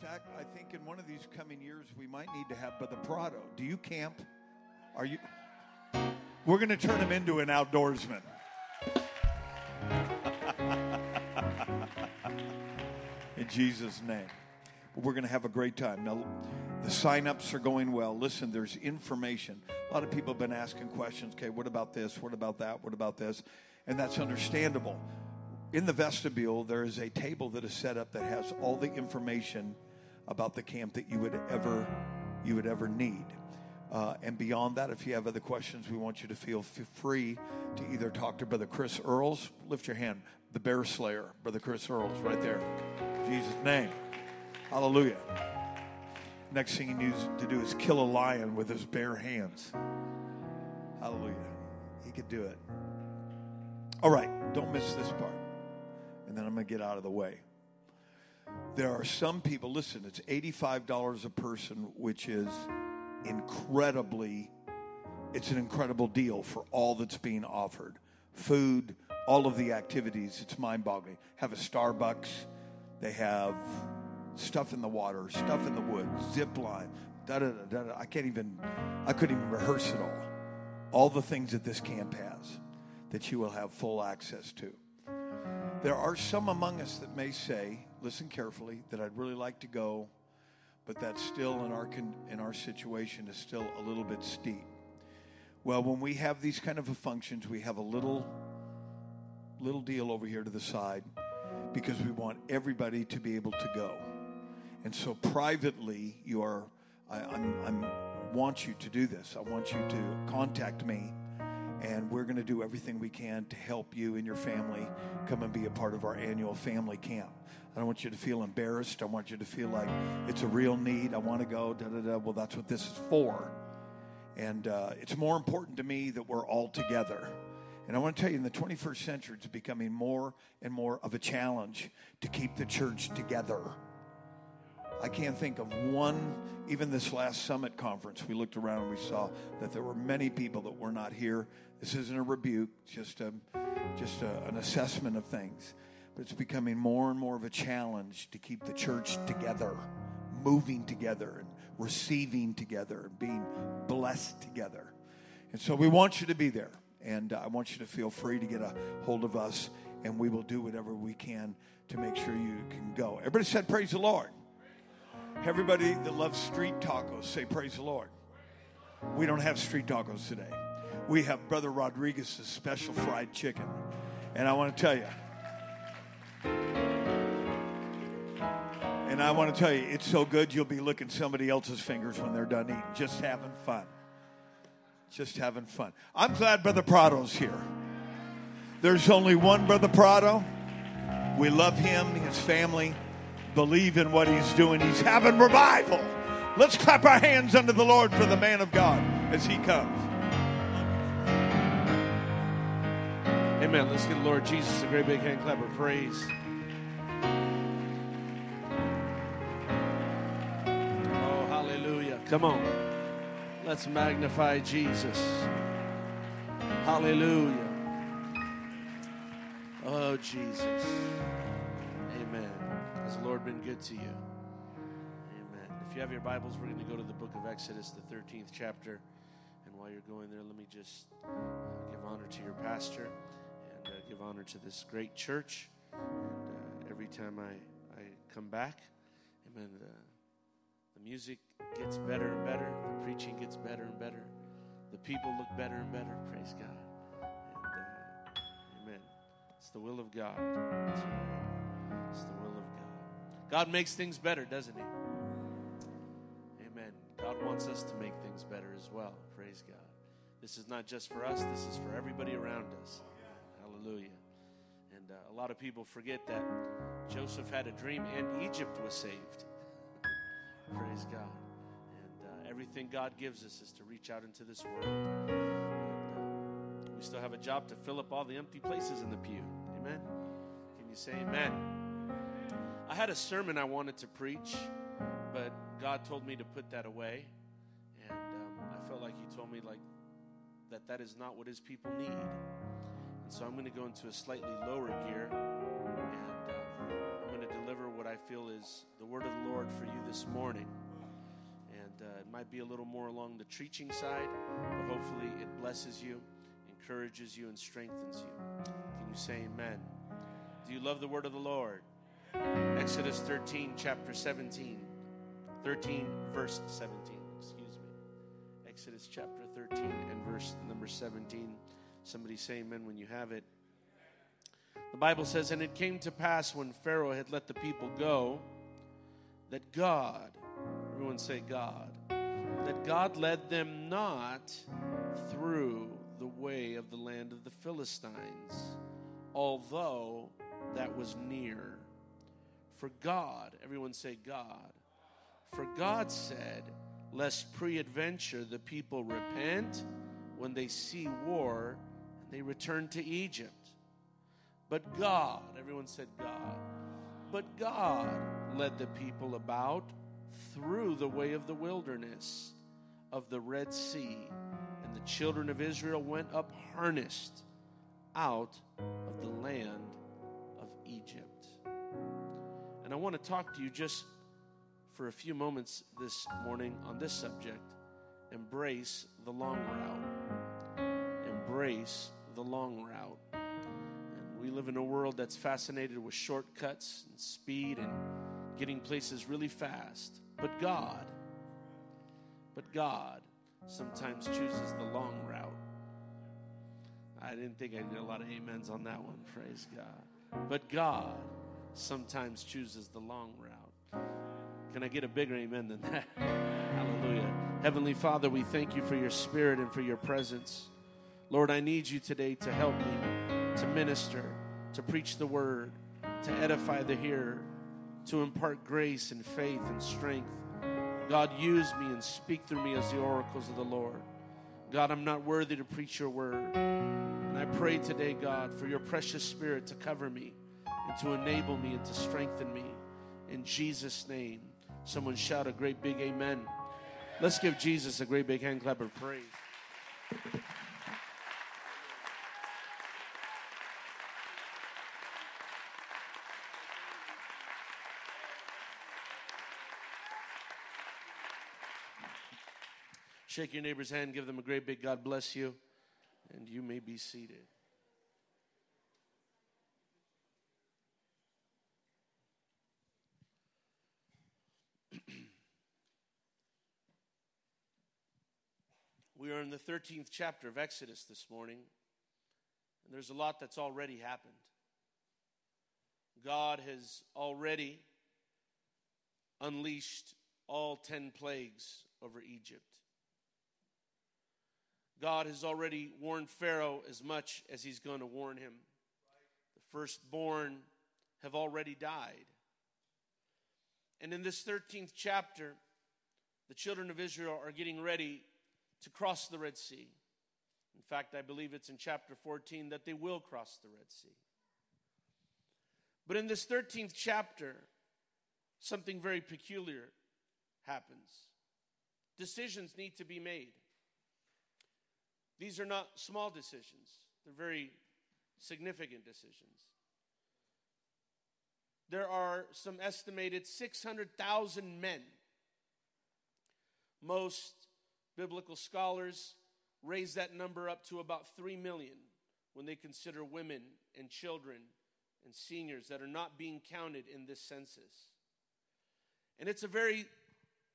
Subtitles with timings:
[0.00, 2.96] fact, I think in one of these coming years we might need to have Brother
[3.04, 3.38] Prado.
[3.56, 4.22] Do you camp?
[4.96, 5.18] Are you?
[6.46, 8.22] We're going to turn him into an outdoorsman.
[13.36, 14.26] in Jesus' name.
[14.94, 16.04] We're going to have a great time.
[16.04, 16.24] Now,
[16.84, 18.16] the sign-ups are going well.
[18.16, 19.60] Listen, there's information.
[19.90, 21.34] A lot of people have been asking questions.
[21.34, 22.22] Okay, what about this?
[22.22, 22.84] What about that?
[22.84, 23.42] What about this?
[23.86, 25.00] And that's understandable.
[25.72, 28.92] In the vestibule, there is a table that is set up that has all the
[28.94, 29.74] information
[30.28, 31.86] about the camp that you would ever
[32.44, 33.24] you would ever need.
[33.90, 36.62] Uh, and beyond that, if you have other questions, we want you to feel
[36.94, 37.38] free
[37.76, 39.50] to either talk to Brother Chris Earls.
[39.68, 40.20] Lift your hand.
[40.52, 42.60] The Bear Slayer, Brother Chris Earls, right there.
[43.24, 43.90] In Jesus' name.
[44.70, 45.16] Hallelujah.
[46.52, 49.72] Next thing he needs to do is kill a lion with his bare hands.
[51.00, 51.34] Hallelujah.
[52.04, 52.58] He could do it.
[54.02, 55.32] All right, don't miss this part.
[56.28, 57.40] And then I'm going to get out of the way.
[58.76, 62.48] There are some people, listen, it's $85 a person, which is
[63.24, 64.50] incredibly,
[65.34, 67.98] it's an incredible deal for all that's being offered.
[68.34, 68.94] Food,
[69.26, 71.16] all of the activities, it's mind boggling.
[71.36, 72.28] Have a Starbucks,
[73.00, 73.56] they have
[74.36, 76.90] stuff in the water, stuff in the woods, zip line,
[77.26, 77.98] da da da da.
[77.98, 78.58] I can't even,
[79.06, 80.22] I couldn't even rehearse it all.
[80.92, 82.60] All the things that this camp has
[83.10, 84.72] that you will have full access to.
[85.82, 89.66] There are some among us that may say, listen carefully, that I'd really like to
[89.66, 90.08] go,
[90.86, 94.64] but that still in our con- in our situation is still a little bit steep.
[95.64, 98.26] Well, when we have these kind of functions, we have a little
[99.60, 101.02] little deal over here to the side
[101.72, 103.90] because we want everybody to be able to go.
[104.84, 106.64] And so privately, you are
[107.10, 107.86] I, I'm, I'm
[108.32, 109.36] want you to do this.
[109.36, 111.12] I want you to contact me
[111.82, 114.86] and we're going to do everything we can to help you and your family
[115.26, 117.30] come and be a part of our annual family camp.
[117.74, 119.02] I don't want you to feel embarrassed.
[119.02, 119.88] I want you to feel like
[120.26, 121.14] it's a real need.
[121.14, 121.74] I want to go.
[121.74, 122.18] Da da da.
[122.18, 123.52] Well, that's what this is for.
[124.36, 127.28] And uh, it's more important to me that we're all together.
[127.86, 131.00] And I want to tell you, in the 21st century, it's becoming more and more
[131.02, 131.90] of a challenge
[132.20, 133.60] to keep the church together.
[135.00, 136.34] I can't think of one,
[136.68, 140.28] even this last summit conference, we looked around and we saw that there were many
[140.28, 141.46] people that were not here.
[141.80, 143.32] This isn't a rebuke, just, a,
[143.96, 145.74] just a, an assessment of things.
[146.14, 149.76] But it's becoming more and more of a challenge to keep the church together,
[150.44, 153.46] moving together, and receiving together, and being
[153.86, 154.92] blessed together.
[155.52, 156.72] And so we want you to be there.
[157.00, 158.74] And I want you to feel free to get a
[159.04, 159.70] hold of us,
[160.04, 161.54] and we will do whatever we can
[161.88, 163.18] to make sure you can go.
[163.18, 164.30] Everybody said, Praise the Lord.
[165.44, 168.08] Everybody that loves street tacos, say, Praise the Lord.
[169.16, 170.50] We don't have street tacos today.
[171.08, 173.64] We have Brother Rodriguez's special fried chicken.
[174.34, 175.06] And I want to tell you,
[179.08, 182.18] and I want to tell you, it's so good you'll be licking somebody else's fingers
[182.18, 182.82] when they're done eating.
[182.94, 183.84] Just having fun.
[185.10, 185.94] Just having fun.
[186.14, 187.58] I'm glad Brother Prado's here.
[188.82, 190.44] There's only one Brother Prado.
[191.38, 192.94] We love him, his family,
[193.54, 194.80] believe in what he's doing.
[194.80, 196.04] He's having revival.
[196.58, 199.02] Let's clap our hands unto the Lord for the man of God
[199.32, 200.07] as he comes.
[203.60, 203.90] Amen.
[203.90, 206.24] Let's give the Lord Jesus a great big hand clap of praise.
[210.64, 212.20] Oh, hallelujah.
[212.26, 212.64] Come on.
[213.66, 215.20] Let's magnify Jesus.
[216.84, 217.68] Hallelujah.
[219.84, 220.86] Oh, Jesus.
[222.20, 222.52] Amen.
[223.02, 224.14] Has the Lord been good to you?
[225.34, 225.68] Amen.
[225.90, 228.14] If you have your Bibles, we're going to go to the book of Exodus, the
[228.14, 229.00] 13th chapter.
[229.66, 231.28] And while you're going there, let me just uh,
[231.90, 233.08] give honor to your pastor
[233.88, 235.68] uh, give honor to this great church.
[235.92, 238.80] And uh, every time I, I come back,
[239.46, 239.86] amen, the,
[240.94, 241.38] the music
[241.76, 244.22] gets better and better, the preaching gets better and better,
[244.92, 246.16] the people look better and better.
[246.30, 246.78] Praise God.
[247.14, 249.00] And uh, amen.
[249.58, 250.38] It's the will of God.
[250.38, 251.02] Right.
[252.12, 253.50] It's the will of God.
[253.50, 254.82] God makes things better, doesn't He?
[256.72, 256.92] Amen.
[257.18, 259.14] God wants us to make things better as well.
[259.36, 259.76] Praise God.
[260.40, 263.02] This is not just for us, this is for everybody around us.
[263.84, 264.08] Hallelujah.
[264.94, 266.42] And uh, a lot of people forget that
[267.08, 269.44] Joseph had a dream and Egypt was saved.
[270.76, 271.30] Praise God.
[272.02, 274.84] And uh, everything God gives us is to reach out into this world.
[274.84, 279.10] And, uh, we still have a job to fill up all the empty places in
[279.10, 279.44] the pew.
[279.80, 280.00] Amen.
[280.78, 281.52] Can you say amen?
[282.88, 284.56] I had a sermon I wanted to preach,
[285.32, 287.26] but God told me to put that away.
[288.02, 289.78] And um, I felt like He told me like
[290.70, 292.16] that that is not what His people need.
[293.30, 297.54] So I'm going to go into a slightly lower gear, and um, I'm going to
[297.54, 300.66] deliver what I feel is the word of the Lord for you this morning.
[301.70, 304.28] And uh, it might be a little more along the preaching side,
[304.70, 306.20] but hopefully it blesses you,
[306.80, 308.44] encourages you, and strengthens you.
[308.64, 309.78] Can you say amen?
[310.66, 311.82] Do you love the word of the Lord?
[312.78, 314.80] Exodus 13, chapter 17.
[315.64, 317.18] 13, verse 17.
[317.36, 317.90] Excuse me.
[318.66, 321.50] Exodus chapter 13 and verse number 17.
[322.04, 323.44] Somebody say amen when you have it.
[324.92, 328.40] The Bible says, And it came to pass when Pharaoh had let the people go,
[329.50, 330.30] that God,
[330.92, 334.52] everyone say God, that God led them not
[335.30, 338.76] through the way of the land of the Philistines,
[339.34, 340.30] although
[340.74, 341.78] that was near.
[342.76, 344.72] For God, everyone say God,
[345.54, 346.62] for God said,
[347.12, 349.84] Lest pre-adventure the people repent
[350.38, 351.76] when they see war
[352.22, 353.52] and they return to Egypt.
[354.68, 356.56] But God, everyone said God,
[357.32, 358.08] but God
[358.54, 359.84] led the people about
[360.54, 362.52] through the way of the wilderness
[363.12, 364.18] of the Red Sea,
[364.84, 367.42] and the children of Israel went up harnessed
[368.14, 369.90] out of the land
[370.60, 371.46] of Egypt.
[372.84, 374.04] And I want to talk to you just
[374.94, 377.74] for a few moments this morning on this subject
[378.32, 380.17] embrace the long route.
[381.58, 383.18] Embrace the long route.
[384.40, 387.90] We live in a world that's fascinated with shortcuts and speed and
[388.56, 390.20] getting places really fast.
[390.36, 391.04] But God,
[392.54, 393.22] but God
[393.66, 395.50] sometimes chooses the long route.
[397.20, 400.46] I didn't think I'd get a lot of amens on that one, praise God.
[400.48, 401.18] But God
[401.74, 404.04] sometimes chooses the long route.
[404.74, 406.04] Can I get a bigger amen than that?
[406.76, 407.34] Hallelujah.
[407.62, 410.68] Heavenly Father, we thank you for your spirit and for your presence.
[411.30, 414.24] Lord, I need you today to help me to minister,
[414.72, 415.72] to preach the word,
[416.22, 417.38] to edify the hearer,
[418.06, 420.30] to impart grace and faith and strength.
[421.08, 424.00] God, use me and speak through me as the oracles of the Lord.
[424.72, 426.54] God, I'm not worthy to preach your word.
[426.54, 430.34] And I pray today, God, for your precious spirit to cover me
[430.66, 432.64] and to enable me and to strengthen me.
[433.30, 434.40] In Jesus' name.
[434.84, 436.40] Someone shout a great big amen.
[437.20, 439.20] Let's give Jesus a great big hand clap of praise.
[453.38, 455.54] Shake your neighbor's hand, give them a great big God bless you,
[456.34, 457.46] and you may be seated.
[469.16, 471.58] we are in the 13th chapter of Exodus this morning,
[472.84, 474.34] and there's a lot that's already happened.
[476.24, 477.78] God has already
[479.40, 480.16] unleashed
[480.48, 482.64] all 10 plagues over Egypt.
[485.00, 488.52] God has already warned Pharaoh as much as he's going to warn him.
[489.54, 490.58] The firstborn
[491.22, 492.26] have already died.
[494.00, 495.54] And in this 13th chapter,
[496.48, 498.22] the children of Israel are getting ready
[498.82, 499.88] to cross the Red Sea.
[500.76, 504.16] In fact, I believe it's in chapter 14 that they will cross the Red Sea.
[506.06, 507.56] But in this 13th chapter,
[508.60, 509.90] something very peculiar
[510.66, 511.26] happens.
[512.18, 513.52] Decisions need to be made.
[515.38, 517.72] These are not small decisions, they're very
[518.38, 519.66] significant decisions.
[521.90, 525.00] There are some estimated 600,000 men.
[527.02, 527.54] Most
[528.16, 529.36] biblical scholars
[529.82, 531.94] raise that number up to about 3 million
[532.52, 533.62] when they consider women
[533.98, 534.56] and children
[535.24, 538.10] and seniors that are not being counted in this census.
[539.38, 540.04] And it's a very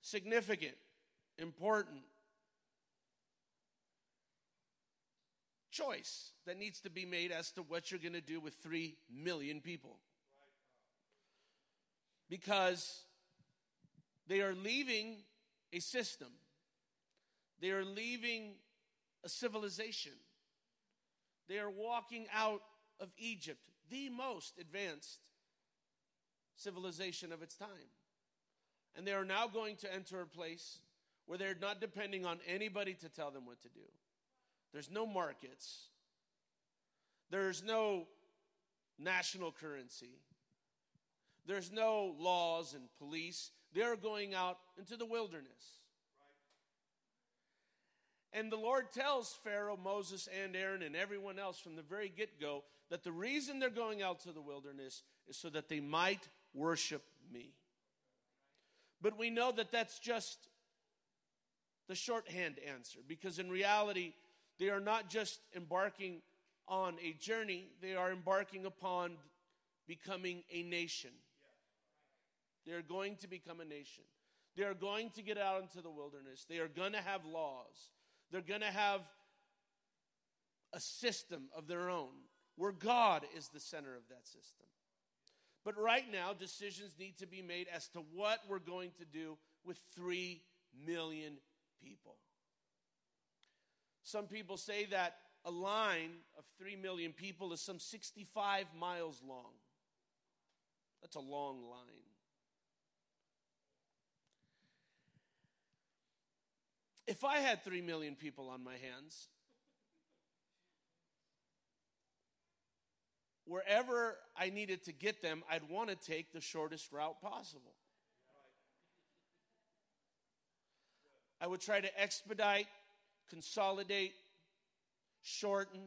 [0.01, 0.75] significant,
[1.38, 2.01] important
[5.74, 8.96] choice that needs to be made as to what you're going to do with 3
[9.12, 9.98] million people.
[12.30, 13.03] Because
[14.27, 15.18] they are leaving
[15.74, 16.30] a system,
[17.60, 18.53] they are leaving
[19.24, 20.13] a civilization,
[21.50, 22.62] they are walking out
[23.00, 25.20] of Egypt, the most advanced
[26.56, 27.92] civilization of its time.
[28.96, 30.80] And they are now going to enter a place
[31.25, 33.82] where they're not depending on anybody to tell them what to do.
[34.74, 35.88] There's no markets.
[37.30, 38.08] There's no
[39.00, 40.20] national currency.
[41.46, 43.51] There's no laws and police.
[43.74, 45.80] They're going out into the wilderness.
[48.32, 52.42] And the Lord tells Pharaoh, Moses, and Aaron, and everyone else from the very get
[52.42, 56.27] go that the reason they're going out to the wilderness is so that they might
[56.53, 57.53] worship me.
[59.01, 60.48] But we know that that's just
[61.88, 64.13] the shorthand answer because in reality,
[64.60, 66.22] they are not just embarking
[66.67, 69.17] on a journey, they are embarking upon
[69.88, 71.12] becoming a nation.
[72.65, 74.05] They are going to become a nation.
[74.55, 76.45] They are going to get out into the wilderness.
[76.48, 77.89] They are going to have laws.
[78.31, 79.01] They're going to have
[80.72, 82.10] a system of their own
[82.55, 84.65] where God is the center of that system.
[85.65, 89.38] But right now, decisions need to be made as to what we're going to do
[89.65, 90.41] with 3
[90.86, 91.38] million
[91.81, 92.15] people.
[94.03, 99.51] Some people say that a line of 3 million people is some 65 miles long.
[101.01, 102.03] That's a long line.
[107.07, 109.27] If I had 3 million people on my hands,
[113.45, 117.74] wherever I needed to get them, I'd want to take the shortest route possible.
[121.41, 122.67] I would try to expedite,
[123.30, 124.13] consolidate,
[125.22, 125.82] shorten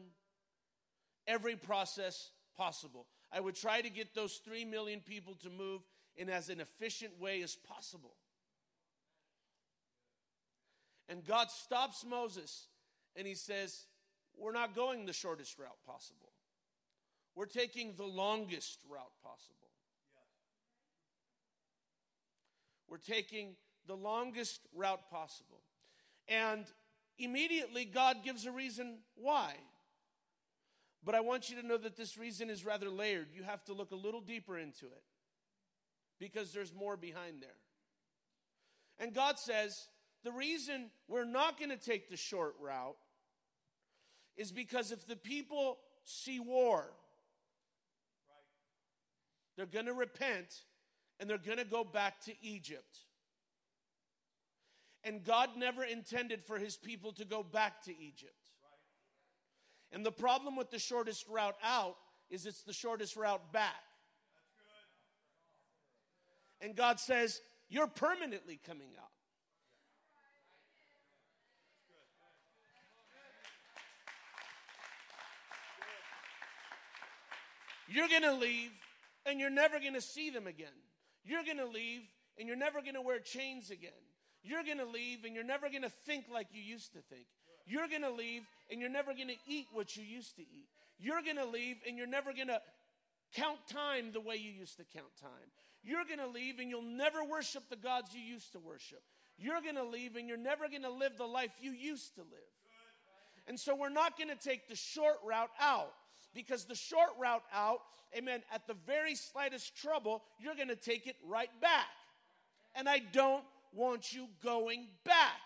[1.27, 3.05] every process possible.
[3.31, 5.81] I would try to get those 3 million people to move
[6.15, 8.15] in as an efficient way as possible.
[11.09, 12.67] And God stops Moses
[13.15, 13.85] and he says,
[14.35, 16.31] We're not going the shortest route possible.
[17.35, 19.69] We're taking the longest route possible.
[22.89, 25.61] We're taking the longest route possible.
[26.27, 26.65] And
[27.17, 29.53] immediately, God gives a reason why.
[31.03, 33.27] But I want you to know that this reason is rather layered.
[33.33, 35.03] You have to look a little deeper into it
[36.19, 37.49] because there's more behind there.
[38.99, 39.87] And God says,
[40.23, 42.97] the reason we're not going to take the short route
[44.35, 46.91] is because if the people see war,
[49.55, 50.63] they're going to repent
[51.19, 52.99] and they're going to go back to Egypt.
[55.07, 58.33] And God never intended for his people to go back to Egypt.
[59.93, 61.95] And the problem with the shortest route out
[62.29, 63.71] is it's the shortest route back.
[66.59, 69.07] And God says, You're permanently coming out.
[77.87, 78.71] You're going to leave
[79.25, 80.67] and you're never going to see them again.
[81.23, 82.01] You're going to leave
[82.37, 83.91] and you're never going to wear chains again.
[84.47, 87.25] You're going to leave and you're never going to think like you used to think.
[87.65, 90.67] You're going to leave and you're never going to eat what you used to eat.
[90.99, 92.61] You're going to leave and you're never going to
[93.35, 95.51] count time the way you used to count time.
[95.83, 99.01] You're going to leave and you'll never worship the gods you used to worship.
[99.37, 102.21] You're going to leave and you're never going to live the life you used to
[102.21, 102.51] live.
[103.47, 105.93] And so we're not going to take the short route out
[106.33, 107.79] because the short route out,
[108.17, 111.87] amen, at the very slightest trouble, you're going to take it right back.
[112.75, 113.43] And I don't
[113.73, 115.39] want you going back.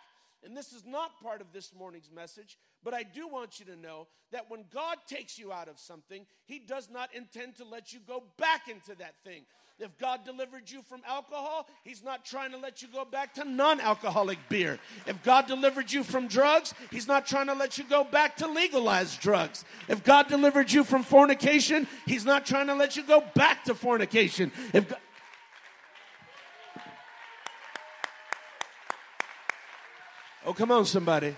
[0.44, 3.76] And this is not part of this morning's message, but I do want you to
[3.76, 7.94] know that when God takes you out of something, He does not intend to let
[7.94, 9.44] you go back into that thing.
[9.82, 13.44] If God delivered you from alcohol, He's not trying to let you go back to
[13.44, 14.80] non alcoholic beer.
[15.06, 18.48] If God delivered you from drugs, He's not trying to let you go back to
[18.48, 19.66] legalized drugs.
[19.88, 23.76] If God delivered you from fornication, He's not trying to let you go back to
[23.76, 24.52] fornication.
[24.74, 25.00] If God,
[30.44, 31.36] Oh, come on, somebody.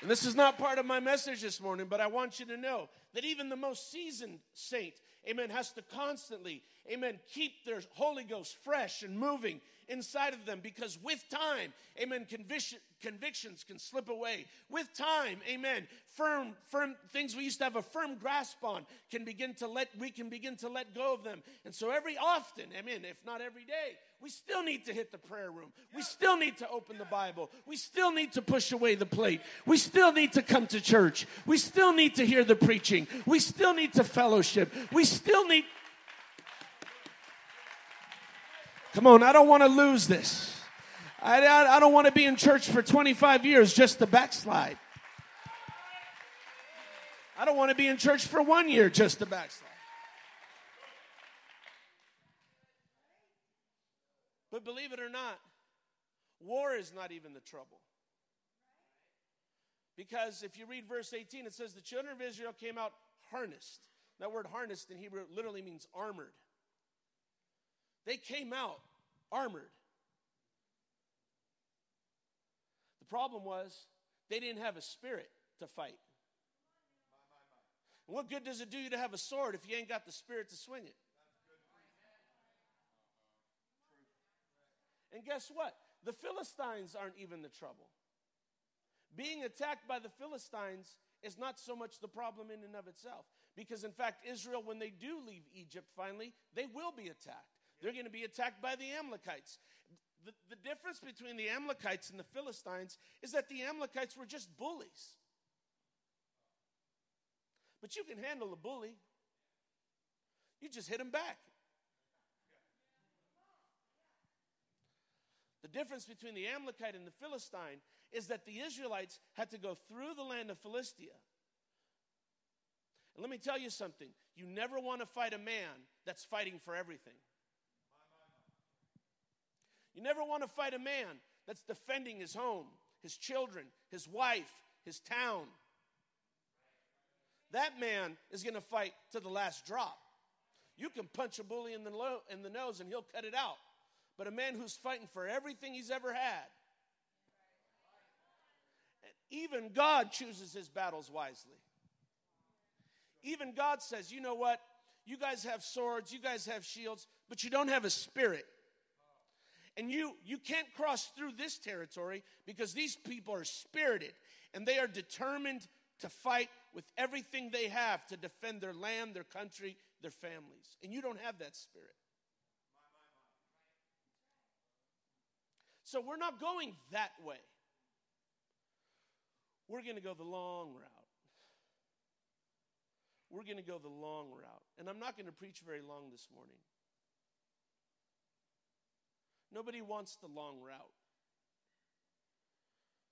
[0.00, 2.56] And this is not part of my message this morning, but I want you to
[2.56, 4.94] know that even the most seasoned saint,
[5.28, 10.60] amen, has to constantly, amen, keep their Holy Ghost fresh and moving inside of them
[10.62, 14.46] because with time, amen, conviction, convictions can slip away.
[14.70, 15.86] With time, amen,
[16.16, 19.88] firm, firm things we used to have a firm grasp on can begin to let,
[19.98, 21.42] we can begin to let go of them.
[21.64, 25.18] And so every often, amen, if not every day, we still need to hit the
[25.18, 25.72] prayer room.
[25.96, 27.50] We still need to open the Bible.
[27.66, 29.40] We still need to push away the plate.
[29.66, 31.26] We still need to come to church.
[31.44, 33.08] We still need to hear the preaching.
[33.26, 34.72] We still need to fellowship.
[34.92, 35.64] We still need
[38.92, 40.54] Come on, I don't want to lose this.
[41.22, 44.76] I, I, I don't want to be in church for 25 years just to backslide.
[47.38, 49.70] I don't want to be in church for one year just to backslide.
[54.50, 55.38] But believe it or not,
[56.40, 57.80] war is not even the trouble.
[59.96, 62.92] Because if you read verse 18, it says the children of Israel came out
[63.30, 63.80] harnessed.
[64.22, 66.30] That word harnessed in Hebrew literally means armored.
[68.06, 68.78] They came out
[69.32, 69.72] armored.
[73.00, 73.76] The problem was
[74.30, 75.98] they didn't have a spirit to fight.
[78.06, 80.06] And what good does it do you to have a sword if you ain't got
[80.06, 80.94] the spirit to swing it?
[85.12, 85.74] And guess what?
[86.04, 87.88] The Philistines aren't even the trouble.
[89.16, 93.24] Being attacked by the Philistines is not so much the problem in and of itself.
[93.56, 97.58] Because, in fact, Israel, when they do leave Egypt finally, they will be attacked.
[97.80, 99.58] They're going to be attacked by the Amalekites.
[100.24, 104.56] The, the difference between the Amalekites and the Philistines is that the Amalekites were just
[104.56, 105.16] bullies.
[107.80, 108.94] But you can handle a bully,
[110.60, 111.38] you just hit him back.
[115.62, 117.80] The difference between the Amalekite and the Philistine
[118.12, 121.14] is that the Israelites had to go through the land of Philistia.
[123.14, 126.58] And let me tell you something you never want to fight a man that's fighting
[126.64, 127.14] for everything.
[129.94, 132.66] You never want to fight a man that's defending his home,
[133.02, 134.52] his children, his wife,
[134.84, 135.44] his town.
[137.52, 139.98] That man is going to fight to the last drop.
[140.78, 143.34] You can punch a bully in the, lo- in the nose and he'll cut it
[143.34, 143.58] out.
[144.16, 146.46] But a man who's fighting for everything he's ever had,
[149.32, 151.56] even God chooses his battles wisely.
[153.24, 154.60] Even God says, you know what?
[155.04, 158.44] You guys have swords, you guys have shields, but you don't have a spirit.
[159.76, 164.12] And you you can't cross through this territory because these people are spirited
[164.52, 165.66] and they are determined
[166.00, 170.76] to fight with everything they have to defend their land, their country, their families.
[170.82, 171.94] And you don't have that spirit.
[175.84, 177.36] So we're not going that way.
[179.68, 180.88] We're going to go the long route.
[183.30, 184.62] We're going to go the long route.
[184.78, 186.56] And I'm not going to preach very long this morning.
[189.52, 190.76] Nobody wants the long route.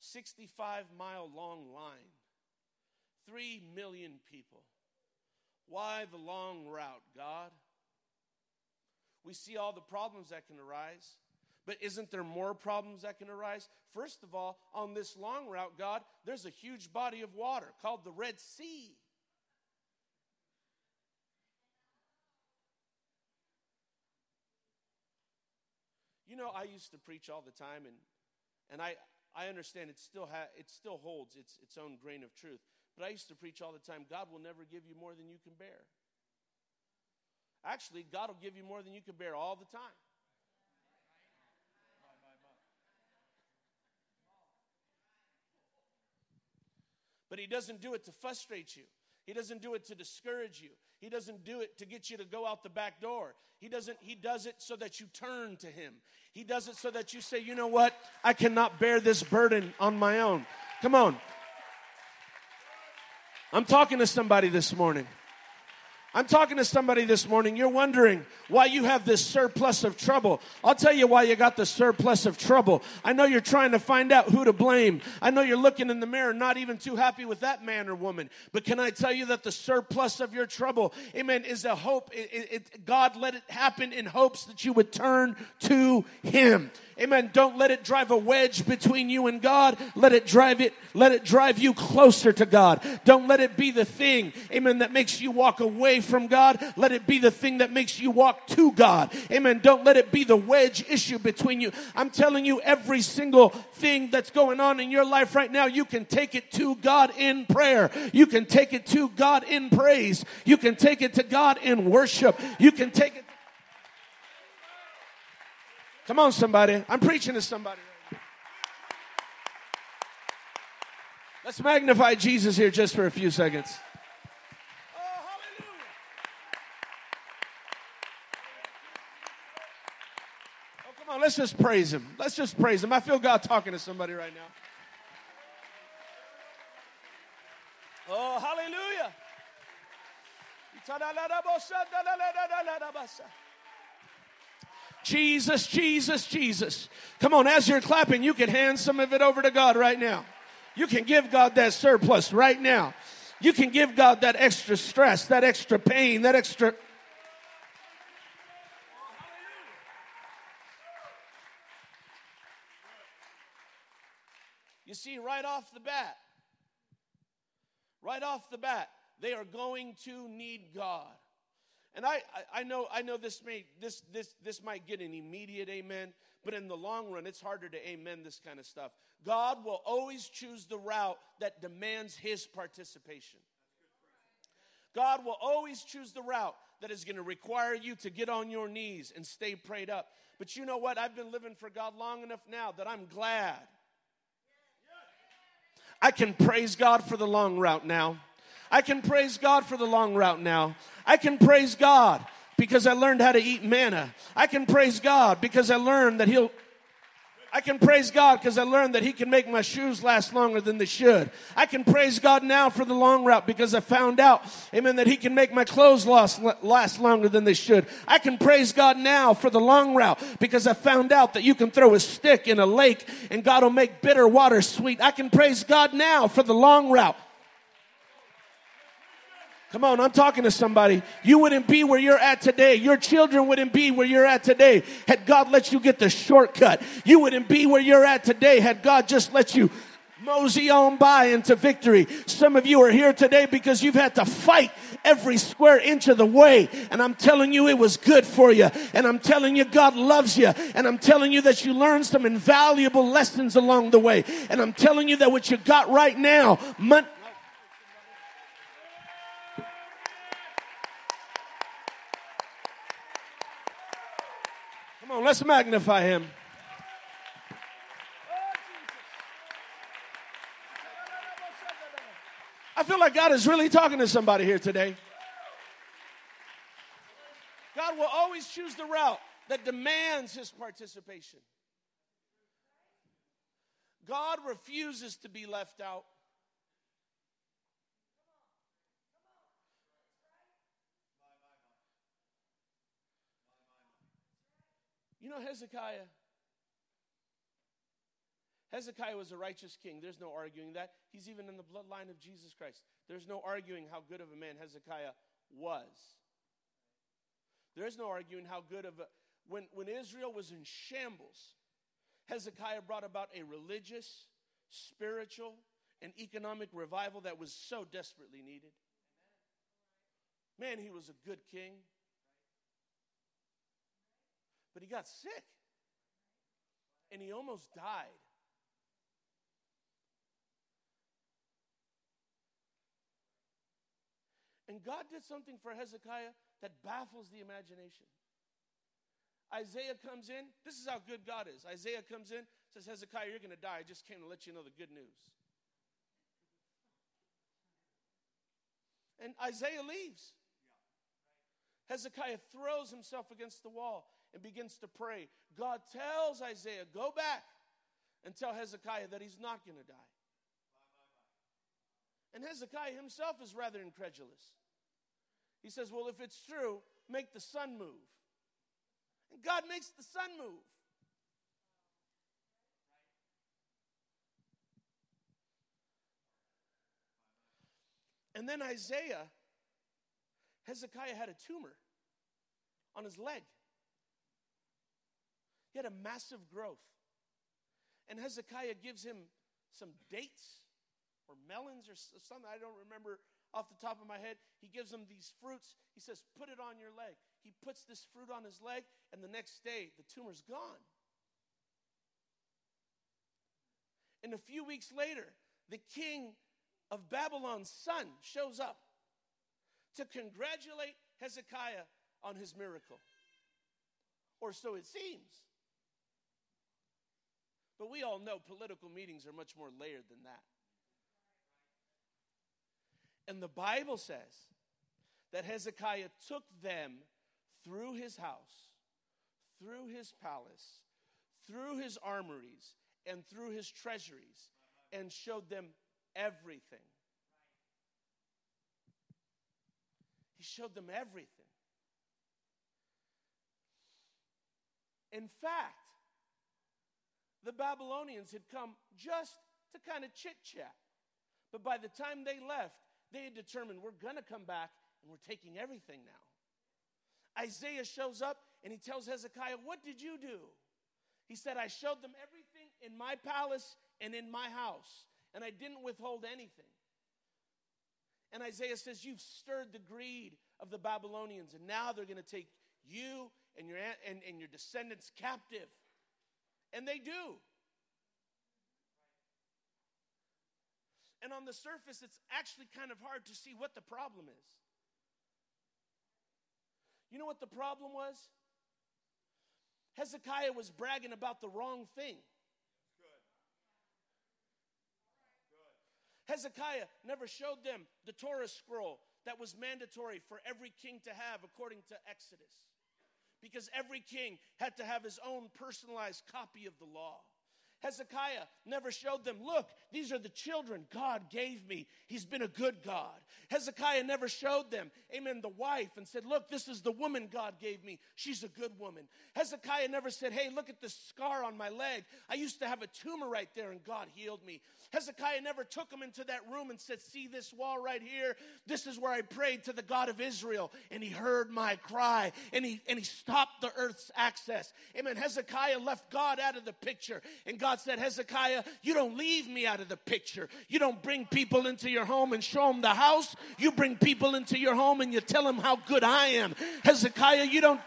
[0.00, 2.12] 65 mile long line,
[3.28, 4.62] 3 million people.
[5.68, 7.50] Why the long route, God?
[9.24, 11.16] We see all the problems that can arise.
[11.70, 13.68] But isn't there more problems that can arise?
[13.94, 18.00] First of all, on this long route, God, there's a huge body of water called
[18.02, 18.96] the Red Sea.
[26.26, 27.94] You know, I used to preach all the time, and,
[28.72, 28.96] and I,
[29.36, 32.62] I understand it still, ha- it still holds its, its own grain of truth.
[32.98, 35.28] But I used to preach all the time God will never give you more than
[35.28, 35.86] you can bear.
[37.64, 39.94] Actually, God will give you more than you can bear all the time.
[47.30, 48.82] But He doesn't do it to frustrate you.
[49.26, 50.70] He doesn't do it to discourage you.
[51.00, 53.34] He doesn't do it to get you to go out the back door.
[53.60, 55.94] He doesn't he does it so that you turn to him.
[56.32, 57.94] He does it so that you say, "You know what?
[58.24, 60.46] I cannot bear this burden on my own."
[60.82, 61.20] Come on.
[63.52, 65.06] I'm talking to somebody this morning.
[66.12, 67.56] I'm talking to somebody this morning.
[67.56, 70.40] You're wondering why you have this surplus of trouble.
[70.64, 72.82] I'll tell you why you got the surplus of trouble.
[73.04, 75.02] I know you're trying to find out who to blame.
[75.22, 77.94] I know you're looking in the mirror, not even too happy with that man or
[77.94, 78.28] woman.
[78.50, 82.10] But can I tell you that the surplus of your trouble, amen, is a hope.
[82.12, 86.72] It, it, it, God let it happen in hopes that you would turn to Him.
[87.00, 87.30] Amen.
[87.32, 89.78] Don't let it drive a wedge between you and God.
[89.94, 92.82] Let it drive it, let it drive you closer to God.
[93.06, 96.62] Don't let it be the thing, amen, that makes you walk away from God.
[96.76, 99.12] Let it be the thing that makes you walk to God.
[99.30, 99.60] Amen.
[99.62, 101.72] Don't let it be the wedge issue between you.
[101.94, 105.84] I'm telling you, every single thing that's going on in your life right now, you
[105.84, 107.90] can take it to God in prayer.
[108.12, 110.24] You can take it to God in praise.
[110.44, 112.38] You can take it to God in worship.
[112.58, 113.24] You can take it
[116.10, 116.82] Come on, somebody.
[116.88, 117.80] I'm preaching to somebody.
[121.44, 123.78] Let's magnify Jesus here just for a few seconds.
[124.96, 125.84] Oh, hallelujah.
[130.84, 132.06] Oh, come let's just praise him.
[132.18, 132.92] Let's just praise him.
[132.92, 134.46] I feel God talking to somebody right now.
[138.08, 139.12] Oh, hallelujah.
[145.04, 146.88] Jesus, Jesus, Jesus.
[147.20, 149.98] Come on, as you're clapping, you can hand some of it over to God right
[149.98, 150.24] now.
[150.74, 152.94] You can give God that surplus right now.
[153.40, 156.74] You can give God that extra stress, that extra pain, that extra.
[164.90, 166.16] You see, right off the bat,
[168.02, 168.88] right off the bat,
[169.20, 171.06] they are going to need God.
[171.94, 172.22] And I,
[172.52, 176.12] I, know I know this may this this this might get an immediate amen,
[176.44, 178.90] but in the long run, it's harder to amen this kind of stuff.
[179.24, 183.38] God will always choose the route that demands his participation.
[184.92, 188.50] God will always choose the route that is going to require you to get on
[188.50, 190.08] your knees and stay prayed up.
[190.40, 190.98] But you know what?
[190.98, 193.60] I've been living for God long enough now that I'm glad.
[196.02, 198.18] I can praise God for the long route now.
[198.70, 200.76] I can praise God for the long route now.
[201.04, 202.24] I can praise God
[202.56, 204.14] because I learned how to eat manna.
[204.36, 206.52] I can praise God because I learned that He'll
[207.52, 210.60] I can praise God because I learned that He can make my shoes last longer
[210.60, 211.30] than they should.
[211.56, 215.06] I can praise God now for the long route because I found out, amen, that
[215.06, 217.86] He can make my clothes last, last longer than they should.
[218.06, 221.54] I can praise God now for the long route because I found out that you
[221.54, 225.00] can throw a stick in a lake and God will make bitter water sweet.
[225.00, 227.16] I can praise God now for the long route
[229.72, 231.00] Come on, I'm talking to somebody.
[231.22, 232.74] You wouldn't be where you're at today.
[232.74, 236.82] Your children wouldn't be where you're at today had God let you get the shortcut.
[237.04, 239.70] You wouldn't be where you're at today had God just let you
[240.22, 242.06] mosey on by into victory.
[242.26, 244.72] Some of you are here today because you've had to fight
[245.04, 246.68] every square inch of the way.
[246.90, 248.70] And I'm telling you, it was good for you.
[248.92, 250.48] And I'm telling you, God loves you.
[250.74, 254.24] And I'm telling you that you learned some invaluable lessons along the way.
[254.50, 257.06] And I'm telling you that what you got right now, Come
[265.20, 266.26] on, let's magnify him.
[272.76, 274.96] I feel like God is really talking to somebody here today.
[277.76, 281.40] God will always choose the route that demands his participation.
[284.08, 286.04] God refuses to be left out.
[295.30, 296.10] You know Hezekiah?
[298.72, 300.00] Hezekiah was a righteous king.
[300.02, 300.90] There's no arguing that.
[301.12, 302.82] He's even in the bloodline of Jesus Christ.
[303.08, 305.12] There's no arguing how good of a man Hezekiah
[305.56, 305.86] was.
[307.76, 309.04] There's no arguing how good of a.
[309.46, 311.54] When, when Israel was in shambles,
[312.26, 314.26] Hezekiah brought about a religious,
[314.68, 315.54] spiritual,
[316.02, 318.72] and economic revival that was so desperately needed.
[320.58, 321.74] Man, he was a good king.
[324.72, 325.44] But he got sick
[327.10, 328.20] and he almost died.
[334.68, 336.30] And God did something for Hezekiah
[336.62, 338.06] that baffles the imagination.
[339.52, 340.46] Isaiah comes in.
[340.64, 341.66] This is how good God is.
[341.66, 343.78] Isaiah comes in, says, Hezekiah, you're going to die.
[343.80, 345.18] I just came to let you know the good news.
[349.18, 350.34] And Isaiah leaves.
[351.88, 355.28] Hezekiah throws himself against the wall and begins to pray.
[355.58, 357.42] God tells Isaiah, Go back
[358.24, 360.10] and tell Hezekiah that he's not going to die.
[362.34, 364.54] And Hezekiah himself is rather incredulous.
[365.62, 366.78] He says, Well, if it's true,
[367.10, 368.06] make the sun move.
[369.32, 370.62] And God makes the sun move.
[378.34, 379.28] And then Isaiah,
[380.66, 381.74] Hezekiah had a tumor
[382.96, 383.42] on his leg.
[385.72, 386.82] He had a massive growth.
[388.08, 389.30] And Hezekiah gives him
[389.70, 390.66] some dates
[391.28, 392.50] or melons or something.
[392.50, 393.20] I don't remember
[393.54, 394.36] off the top of my head.
[394.60, 395.76] He gives him these fruits.
[395.94, 397.14] He says, Put it on your leg.
[397.42, 400.82] He puts this fruit on his leg, and the next day, the tumor's gone.
[404.22, 405.32] And a few weeks later,
[405.70, 406.34] the king
[406.90, 408.78] of Babylon's son shows up
[409.96, 411.88] to congratulate Hezekiah
[412.22, 413.00] on his miracle.
[414.40, 415.46] Or so it seems.
[417.80, 420.42] But we all know political meetings are much more layered than that.
[423.26, 424.48] And the Bible says
[425.32, 426.98] that Hezekiah took them
[427.64, 428.68] through his house,
[429.58, 430.82] through his palace,
[431.46, 432.74] through his armories,
[433.06, 434.50] and through his treasuries,
[434.92, 435.68] and showed them
[436.14, 436.84] everything.
[440.36, 441.28] He showed them everything.
[445.12, 445.79] In fact,
[447.44, 449.34] the Babylonians had come just
[449.72, 450.74] to kind of chit chat.
[451.52, 452.76] But by the time they left,
[453.12, 454.70] they had determined we're going to come back
[455.02, 457.42] and we're taking everything now.
[457.42, 460.38] Isaiah shows up and he tells Hezekiah, What did you do?
[461.26, 465.50] He said, I showed them everything in my palace and in my house, and I
[465.50, 466.66] didn't withhold anything.
[468.32, 472.22] And Isaiah says, You've stirred the greed of the Babylonians, and now they're going to
[472.22, 472.48] take
[472.84, 475.68] you and your, and, and your descendants captive.
[476.72, 477.38] And they do.
[481.22, 484.50] And on the surface, it's actually kind of hard to see what the problem is.
[487.10, 488.16] You know what the problem was?
[489.94, 492.16] Hezekiah was bragging about the wrong thing.
[496.26, 501.42] Hezekiah never showed them the Torah scroll that was mandatory for every king to have
[501.42, 502.69] according to Exodus.
[503.42, 507.20] Because every king had to have his own personalized copy of the law.
[507.82, 511.86] Hezekiah never showed them, look, these are the children God gave me.
[512.06, 513.18] He's been a good God.
[513.48, 517.54] Hezekiah never showed them, amen, the wife and said, look, this is the woman God
[517.60, 517.98] gave me.
[518.14, 519.04] She's a good woman.
[519.34, 522.04] Hezekiah never said, hey, look at the scar on my leg.
[522.28, 524.60] I used to have a tumor right there and God healed me.
[524.92, 528.36] Hezekiah never took them into that room and said, see this wall right here?
[528.66, 532.32] This is where I prayed to the God of Israel and he heard my cry
[532.52, 534.72] and he, and he stopped the earth's axis.
[534.98, 535.16] Amen.
[535.16, 539.48] Hezekiah left God out of the picture and God God said, Hezekiah, you don't leave
[539.48, 540.48] me out of the picture.
[540.68, 543.36] You don't bring people into your home and show them the house.
[543.58, 546.56] You bring people into your home and you tell them how good I am.
[546.82, 547.80] Hezekiah, you don't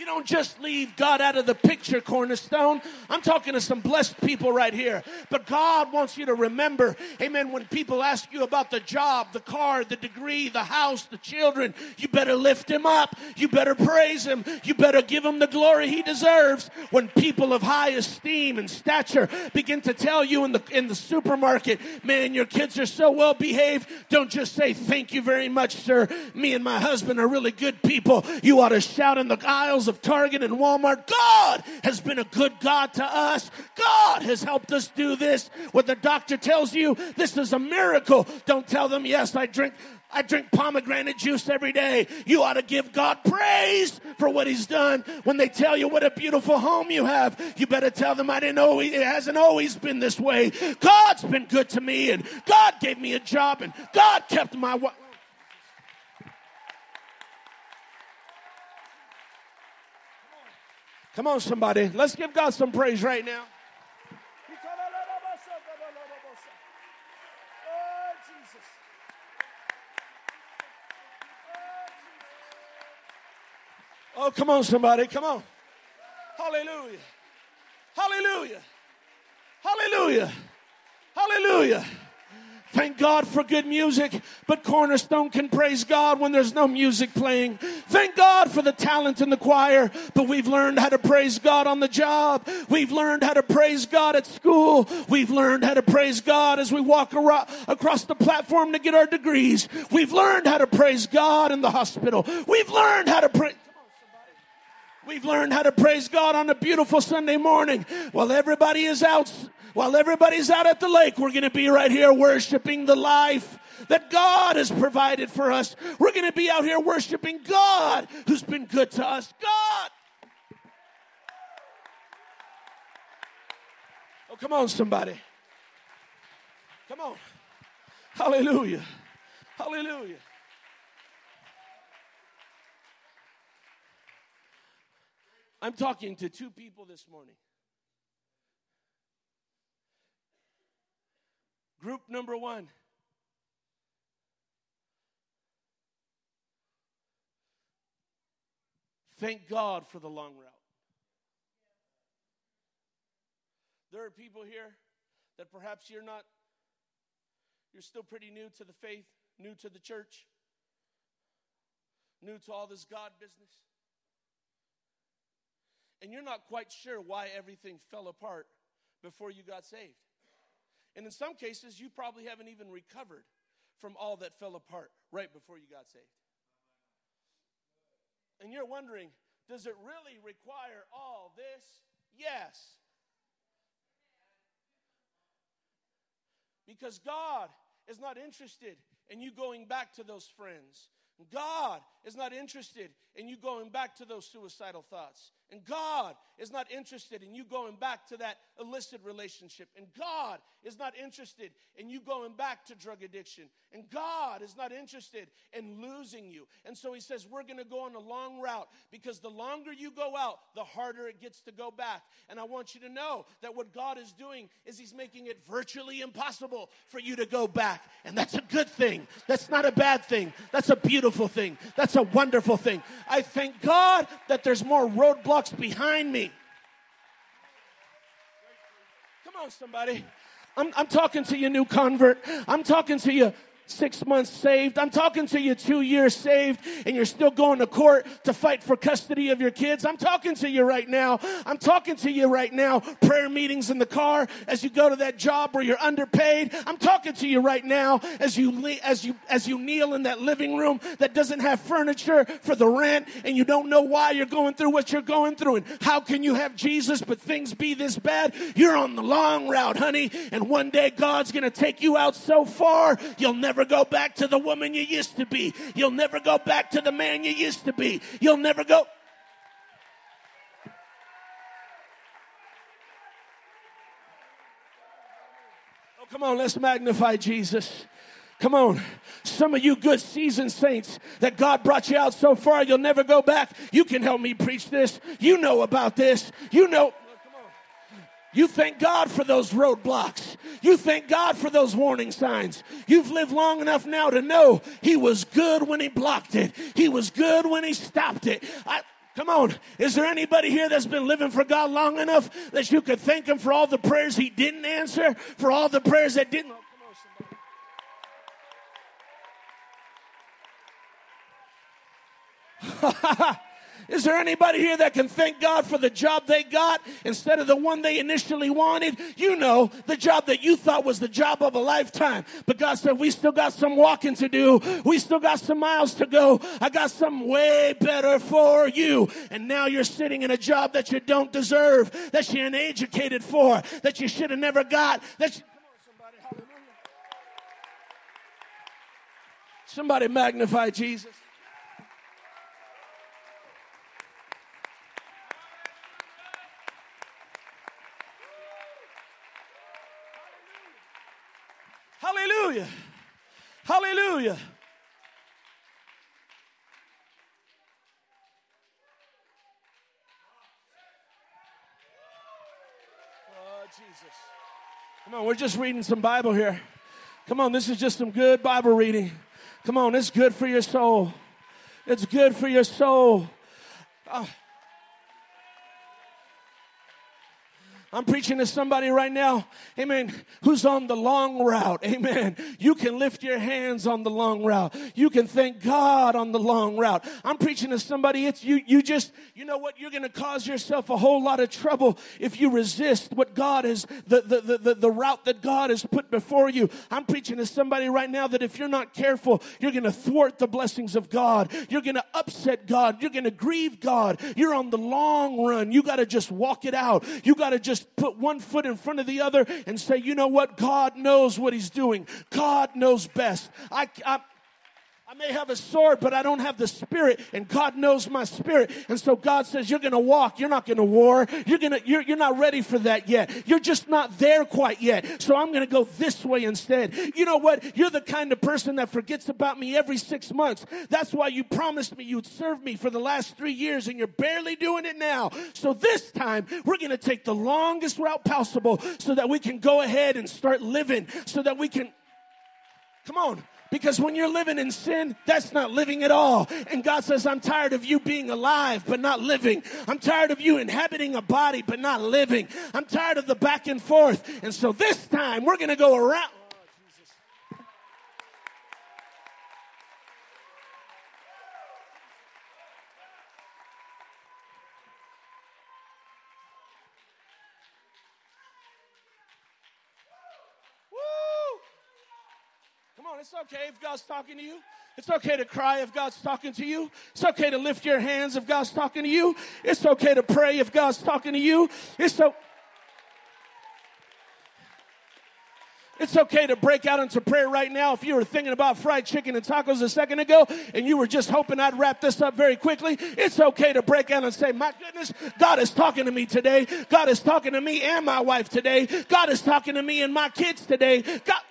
[0.00, 2.80] you don't just leave God out of the picture, Cornerstone.
[3.10, 5.02] I'm talking to some blessed people right here.
[5.28, 9.40] But God wants you to remember, amen, when people ask you about the job, the
[9.40, 13.14] car, the degree, the house, the children, you better lift him up.
[13.36, 14.42] You better praise him.
[14.64, 16.70] You better give him the glory he deserves.
[16.90, 20.94] When people of high esteem and stature begin to tell you in the, in the
[20.94, 25.76] supermarket, man, your kids are so well behaved, don't just say, thank you very much,
[25.76, 26.08] sir.
[26.32, 28.24] Me and my husband are really good people.
[28.42, 31.06] You ought to shout in the aisles of Target and Walmart.
[31.06, 33.50] God has been a good God to us.
[33.76, 35.50] God has helped us do this.
[35.72, 39.74] When the doctor tells you this is a miracle, don't tell them, yes, I drink.
[40.12, 42.08] I drink pomegranate juice every day.
[42.26, 45.04] You ought to give God praise for what He's done.
[45.22, 48.40] When they tell you what a beautiful home you have, you better tell them I
[48.40, 50.50] didn't know it hasn't always been this way.
[50.80, 54.74] God's been good to me, and God gave me a job, and God kept my
[54.74, 54.94] wife.
[61.20, 61.90] Come on, somebody.
[61.92, 63.42] Let's give God some praise right now.
[74.16, 75.06] Oh, come on, somebody.
[75.08, 75.42] Come on.
[76.38, 76.98] Hallelujah.
[77.94, 78.60] Hallelujah.
[79.62, 80.32] Hallelujah.
[81.14, 81.84] Hallelujah.
[82.80, 87.58] Thank God for good music, but Cornerstone can praise God when there's no music playing.
[87.58, 91.66] Thank God for the talent in the choir, but we've learned how to praise God
[91.66, 92.48] on the job.
[92.70, 94.88] We've learned how to praise God at school.
[95.10, 99.04] We've learned how to praise God as we walk across the platform to get our
[99.04, 99.68] degrees.
[99.90, 102.24] We've learned how to praise God in the hospital.
[102.48, 103.56] We've learned how to praise.
[105.06, 109.30] We've learned how to praise God on a beautiful Sunday morning while everybody is out
[109.74, 113.58] while everybody's out at the lake, we're going to be right here worshiping the life
[113.88, 115.76] that God has provided for us.
[115.98, 119.32] We're going to be out here worshiping God who's been good to us.
[119.40, 119.90] God.
[124.30, 125.20] Oh, come on, somebody.
[126.88, 127.16] Come on.
[128.14, 128.82] Hallelujah.
[129.56, 130.16] Hallelujah.
[135.62, 137.34] I'm talking to two people this morning.
[141.82, 142.68] Group number one.
[149.18, 150.48] Thank God for the long route.
[153.92, 154.76] There are people here
[155.36, 156.24] that perhaps you're not,
[157.72, 159.04] you're still pretty new to the faith,
[159.38, 160.26] new to the church,
[162.22, 163.56] new to all this God business.
[166.02, 168.46] And you're not quite sure why everything fell apart
[169.02, 170.09] before you got saved.
[170.96, 173.24] And in some cases, you probably haven't even recovered
[173.80, 176.04] from all that fell apart right before you got saved.
[178.40, 179.08] And you're wondering,
[179.48, 181.64] does it really require all this?
[182.16, 182.76] Yes.
[186.66, 187.48] Because God
[187.88, 188.76] is not interested
[189.08, 190.88] in you going back to those friends.
[191.32, 195.32] God is not interested in you going back to those suicidal thoughts.
[195.52, 199.68] And God is not interested in you going back to that illicit relationship.
[199.76, 203.44] And God is not interested in you going back to drug addiction.
[203.72, 206.46] And God is not interested in losing you.
[206.64, 209.72] And so He says, We're going to go on a long route because the longer
[209.72, 212.02] you go out, the harder it gets to go back.
[212.28, 215.38] And I want you to know that what God is doing is He's making it
[215.48, 217.84] virtually impossible for you to go back.
[218.04, 219.06] And that's a good thing.
[219.26, 220.32] That's not a bad thing.
[220.52, 221.58] That's a beautiful thing.
[221.76, 222.82] That's a wonderful thing.
[223.08, 226.30] I thank God that there's more roadblocks behind me.
[229.24, 230.04] Come on, somebody.
[230.56, 232.18] I'm, I'm talking to you, new convert.
[232.46, 233.32] I'm talking to you,
[233.70, 234.78] six months saved.
[234.78, 238.62] I'm talking to you two years saved and you're still going to court to fight
[238.62, 239.84] for custody of your kids.
[239.84, 241.20] I'm talking to you right now.
[241.46, 242.80] I'm talking to you right now.
[242.80, 246.54] Prayer meetings in the car as you go to that job where you're underpaid.
[246.66, 248.50] I'm talking to you right now as you
[248.82, 252.66] as you as you kneel in that living room that doesn't have furniture for the
[252.66, 256.00] rent and you don't know why you're going through what you're going through and how
[256.00, 258.34] can you have Jesus but things be this bad?
[258.54, 262.14] You're on the long route, honey, and one day God's going to take you out
[262.14, 265.54] so far, you'll never go back to the woman you used to be.
[265.74, 268.00] You'll never go back to the man you used to be.
[268.20, 268.86] You'll never go
[276.00, 277.84] Oh, come on, let's magnify Jesus.
[278.40, 278.80] Come on.
[279.22, 283.04] Some of you good seasoned saints that God brought you out so far, you'll never
[283.04, 283.50] go back.
[283.70, 284.98] You can help me preach this.
[285.18, 286.32] You know about this.
[286.50, 286.94] You know.
[288.32, 290.36] You thank God for those roadblocks.
[290.62, 292.62] You thank God for those warning signs.
[292.90, 296.88] You've lived long enough now to know He was good when He blocked it, He
[296.88, 298.42] was good when He stopped it.
[298.66, 298.82] I,
[299.16, 299.54] Come on.
[299.78, 303.26] Is there anybody here that's been living for God long enough that you could thank
[303.26, 306.54] Him for all the prayers He didn't answer, for all the prayers that didn't?
[313.90, 317.48] Is there anybody here that can thank God for the job they got instead of
[317.48, 318.96] the one they initially wanted?
[319.16, 322.24] You know, the job that you thought was the job of a lifetime.
[322.46, 324.60] But God said, We still got some walking to do.
[324.84, 326.40] We still got some miles to go.
[326.60, 329.08] I got some way better for you.
[329.30, 333.60] And now you're sitting in a job that you don't deserve, that you're uneducated for,
[333.82, 335.02] that you should have never got.
[335.18, 335.42] That you,
[339.66, 341.10] somebody magnify Jesus.
[352.00, 352.66] Hallelujah.
[353.70, 354.36] Hallelujah.
[363.32, 364.16] Oh, Jesus.
[365.04, 366.60] Come on, we're just reading some Bible here.
[367.28, 369.12] Come on, this is just some good Bible reading.
[369.64, 371.14] Come on, it's good for your soul.
[371.86, 373.30] It's good for your soul.
[374.12, 374.28] Oh.
[377.92, 379.46] I'm preaching to somebody right now,
[379.78, 382.36] amen, who's on the long route, amen.
[382.58, 384.74] You can lift your hands on the long route.
[384.94, 387.04] You can thank God on the long route.
[387.24, 390.88] I'm preaching to somebody, it's you, you just, you know what, you're to cause yourself
[390.90, 394.74] a whole lot of trouble if you resist what God is, the, the, the, the,
[394.74, 396.68] the route that God has put before you.
[396.90, 400.46] I'm preaching to somebody right now that if you're not careful, you're to thwart the
[400.46, 401.52] blessings of God.
[401.68, 403.02] You're to upset God.
[403.02, 404.20] You're to grieve God.
[404.36, 405.72] You're on the long run.
[405.72, 407.04] You got to just walk it out.
[407.24, 409.96] You got to just just put one foot in front of the other and say,
[409.96, 410.56] you know what?
[410.56, 412.06] God knows what He's doing.
[412.30, 413.50] God knows best.
[413.72, 414.20] I, I,
[415.10, 418.22] I may have a sword, but I don't have the spirit, and God knows my
[418.22, 418.70] spirit.
[418.88, 422.16] And so God says, You're gonna walk, you're not gonna war, you're gonna you're, you're
[422.16, 423.28] not ready for that yet.
[423.44, 425.20] You're just not there quite yet.
[425.20, 426.94] So I'm gonna go this way instead.
[427.16, 427.76] You know what?
[427.76, 430.64] You're the kind of person that forgets about me every six months.
[430.90, 434.06] That's why you promised me you'd serve me for the last three years, and you're
[434.06, 435.32] barely doing it now.
[435.54, 439.80] So this time we're gonna take the longest route possible so that we can go
[439.80, 441.90] ahead and start living, so that we can
[443.06, 443.42] Come on.
[443.70, 446.48] Because when you're living in sin, that's not living at all.
[446.70, 449.62] And God says, I'm tired of you being alive, but not living.
[449.86, 452.48] I'm tired of you inhabiting a body, but not living.
[452.74, 454.42] I'm tired of the back and forth.
[454.42, 456.30] And so this time, we're going to go around.
[473.20, 474.60] It's okay if God's talking to you.
[474.96, 476.90] It's okay to cry if God's talking to you.
[477.10, 479.36] It's okay to lift your hands if God's talking to you.
[479.62, 481.68] It's okay to pray if God's talking to you.
[481.98, 482.34] It's so.
[485.98, 489.04] It's okay to break out into prayer right now if you were thinking about fried
[489.04, 492.38] chicken and tacos a second ago and you were just hoping I'd wrap this up
[492.38, 492.96] very quickly.
[492.98, 496.66] It's okay to break out and say, My goodness, God is talking to me today.
[496.88, 498.88] God is talking to me and my wife today.
[499.10, 501.02] God is talking to me and my kids today.
[501.02, 501.42] God.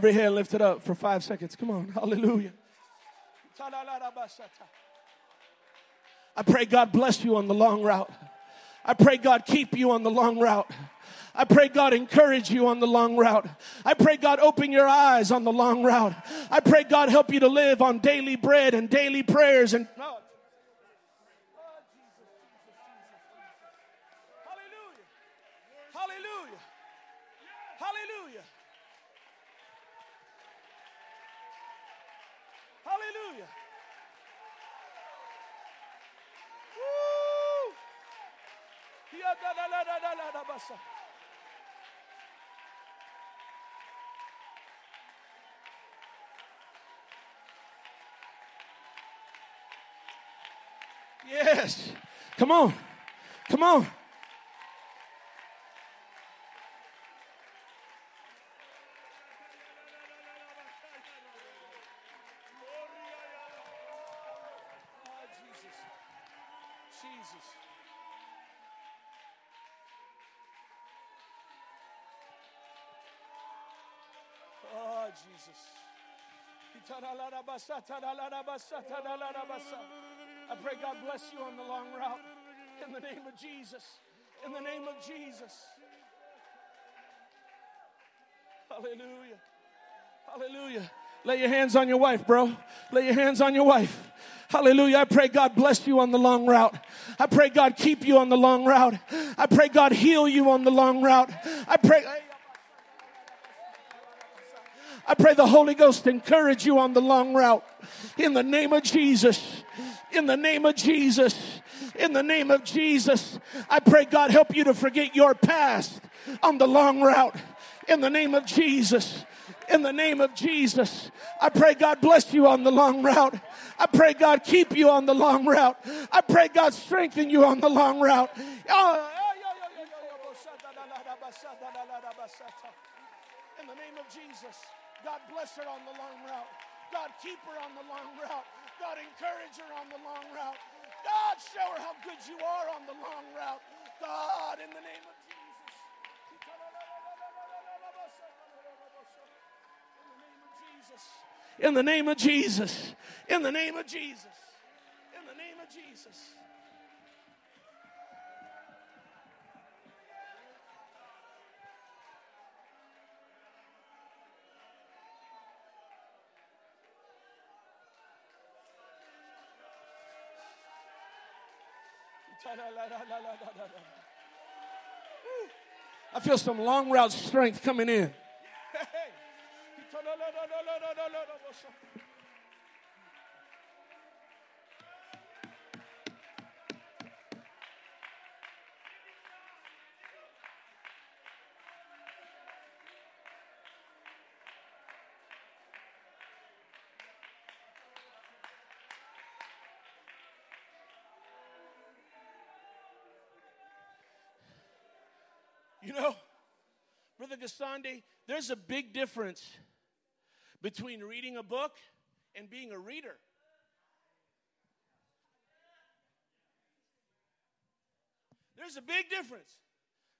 [0.00, 1.54] Every hand lifted up for five seconds.
[1.54, 1.88] Come on.
[1.90, 2.54] Hallelujah.
[6.34, 8.10] I pray God bless you on the long route.
[8.82, 10.70] I pray God keep you on the long route.
[11.34, 13.46] I pray God encourage you on the long route.
[13.84, 16.14] I pray God open your eyes on the long route.
[16.50, 20.16] I pray God help you to live on daily bread and daily prayers and oh,
[25.92, 26.56] Hallelujah.
[32.84, 33.09] Hallelujah.
[33.20, 33.48] Hallelujah.
[36.76, 37.74] Woo!
[51.28, 51.92] Yes.
[52.38, 52.72] Come on.
[53.48, 53.86] Come on.
[53.86, 53.88] Oh,
[65.38, 65.76] Jesus.
[67.00, 67.46] Jesus.
[74.76, 75.58] Oh, Jesus.
[80.50, 82.20] I pray God bless you on the long route.
[82.86, 84.00] In the name of Jesus.
[84.44, 85.66] In the name of Jesus.
[88.68, 89.40] Hallelujah.
[90.26, 90.90] Hallelujah.
[91.24, 92.54] Lay your hands on your wife, bro.
[92.92, 94.10] Lay your hands on your wife.
[94.50, 94.98] Hallelujah.
[94.98, 96.74] I pray God bless you on the long route.
[97.20, 98.94] I pray God keep you on the long route.
[99.38, 101.30] I pray God heal you on the long route.
[101.68, 102.04] I pray.
[105.06, 107.64] I pray the Holy Ghost encourage you on the long route.
[108.18, 109.62] In the name of Jesus.
[110.10, 111.60] In the name of Jesus.
[111.94, 113.38] In the name of Jesus.
[113.68, 116.00] I pray God help you to forget your past
[116.42, 117.36] on the long route.
[117.86, 119.24] In the name of Jesus.
[119.72, 121.12] In the name of Jesus.
[121.40, 123.38] I pray God bless you on the long route.
[123.80, 125.76] I pray God keep you on the long route.
[126.12, 128.28] I pray God strengthen you on the long route.
[128.68, 129.08] Oh,
[133.60, 134.56] In the name of Jesus.
[135.02, 136.52] God bless her on the long route.
[136.92, 138.44] God keep her on the long route.
[138.76, 140.60] God encourage her on the long route.
[141.00, 143.62] God show her how good you are on the long route.
[144.00, 145.16] God, in the name of
[150.84, 151.02] Jesus.
[151.58, 152.94] In the name of Jesus.
[153.30, 154.26] In the name of Jesus.
[155.14, 156.34] In the name of Jesus.
[176.12, 178.12] I feel some long route strength coming in.
[207.50, 209.44] Gasande, there's a big difference
[210.62, 211.72] between reading a book
[212.34, 213.16] and being a reader.
[218.56, 219.50] There's a big difference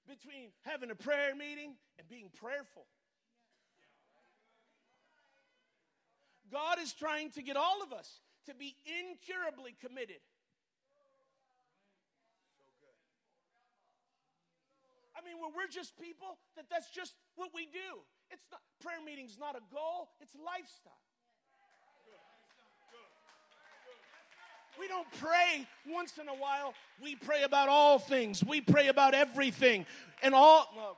[0.07, 2.85] between having a prayer meeting and being prayerful.
[6.51, 10.17] God is trying to get all of us to be incurably committed.
[15.21, 18.01] I mean, where we're just people, that that's just what we do.
[18.31, 20.93] It's not prayer meeting's not a goal, it's lifestyle.
[24.79, 26.73] We don't pray once in a while.
[27.03, 28.43] We pray about all things.
[28.43, 29.85] We pray about everything.
[30.23, 30.97] And all oh, no,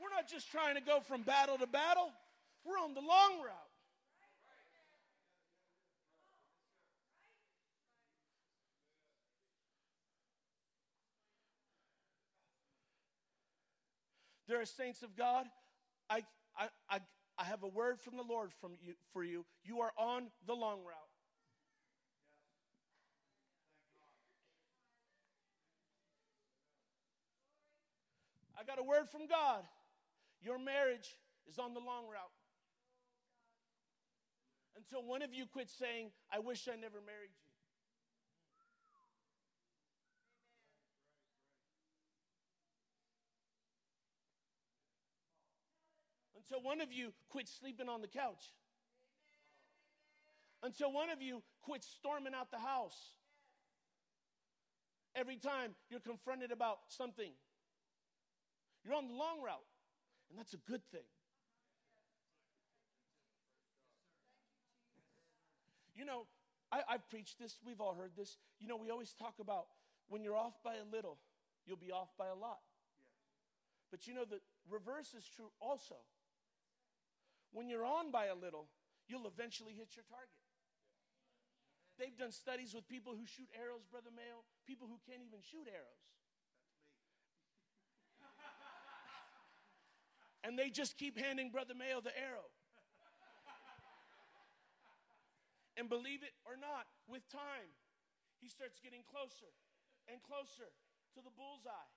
[0.00, 2.10] We're not just trying to go from battle to battle.
[2.66, 3.71] We're on the long route.
[14.52, 15.46] There are saints of God.
[16.10, 16.24] I,
[16.54, 16.98] I, I,
[17.38, 19.46] I have a word from the Lord from you, for you.
[19.64, 20.94] You are on the long route.
[28.60, 29.62] I got a word from God.
[30.42, 31.16] Your marriage
[31.48, 32.36] is on the long route.
[34.76, 37.51] Until one of you quits saying, I wish I never married you.
[46.52, 48.52] Until one of you quits sleeping on the couch.
[50.62, 52.98] Until one of you quits storming out the house.
[55.14, 57.30] Every time you're confronted about something,
[58.84, 59.64] you're on the long route,
[60.28, 61.08] and that's a good thing.
[65.94, 66.26] You know,
[66.70, 68.36] I, have preached this, we've all heard this.
[68.60, 69.68] You know, we always talk about
[70.08, 71.16] when you're off by a little,
[71.64, 72.58] you'll be off by a lot.
[73.90, 74.40] But you know, the
[74.70, 75.96] reverse is true also.
[77.52, 78.68] When you're on by a little,
[79.06, 80.40] you'll eventually hit your target.
[82.00, 85.68] They've done studies with people who shoot arrows, Brother Mayo, people who can't even shoot
[85.68, 86.08] arrows.
[90.44, 92.48] and they just keep handing Brother Mayo the arrow.
[95.76, 97.72] and believe it or not, with time,
[98.40, 99.48] he starts getting closer
[100.08, 100.68] and closer
[101.14, 101.92] to the bullseye.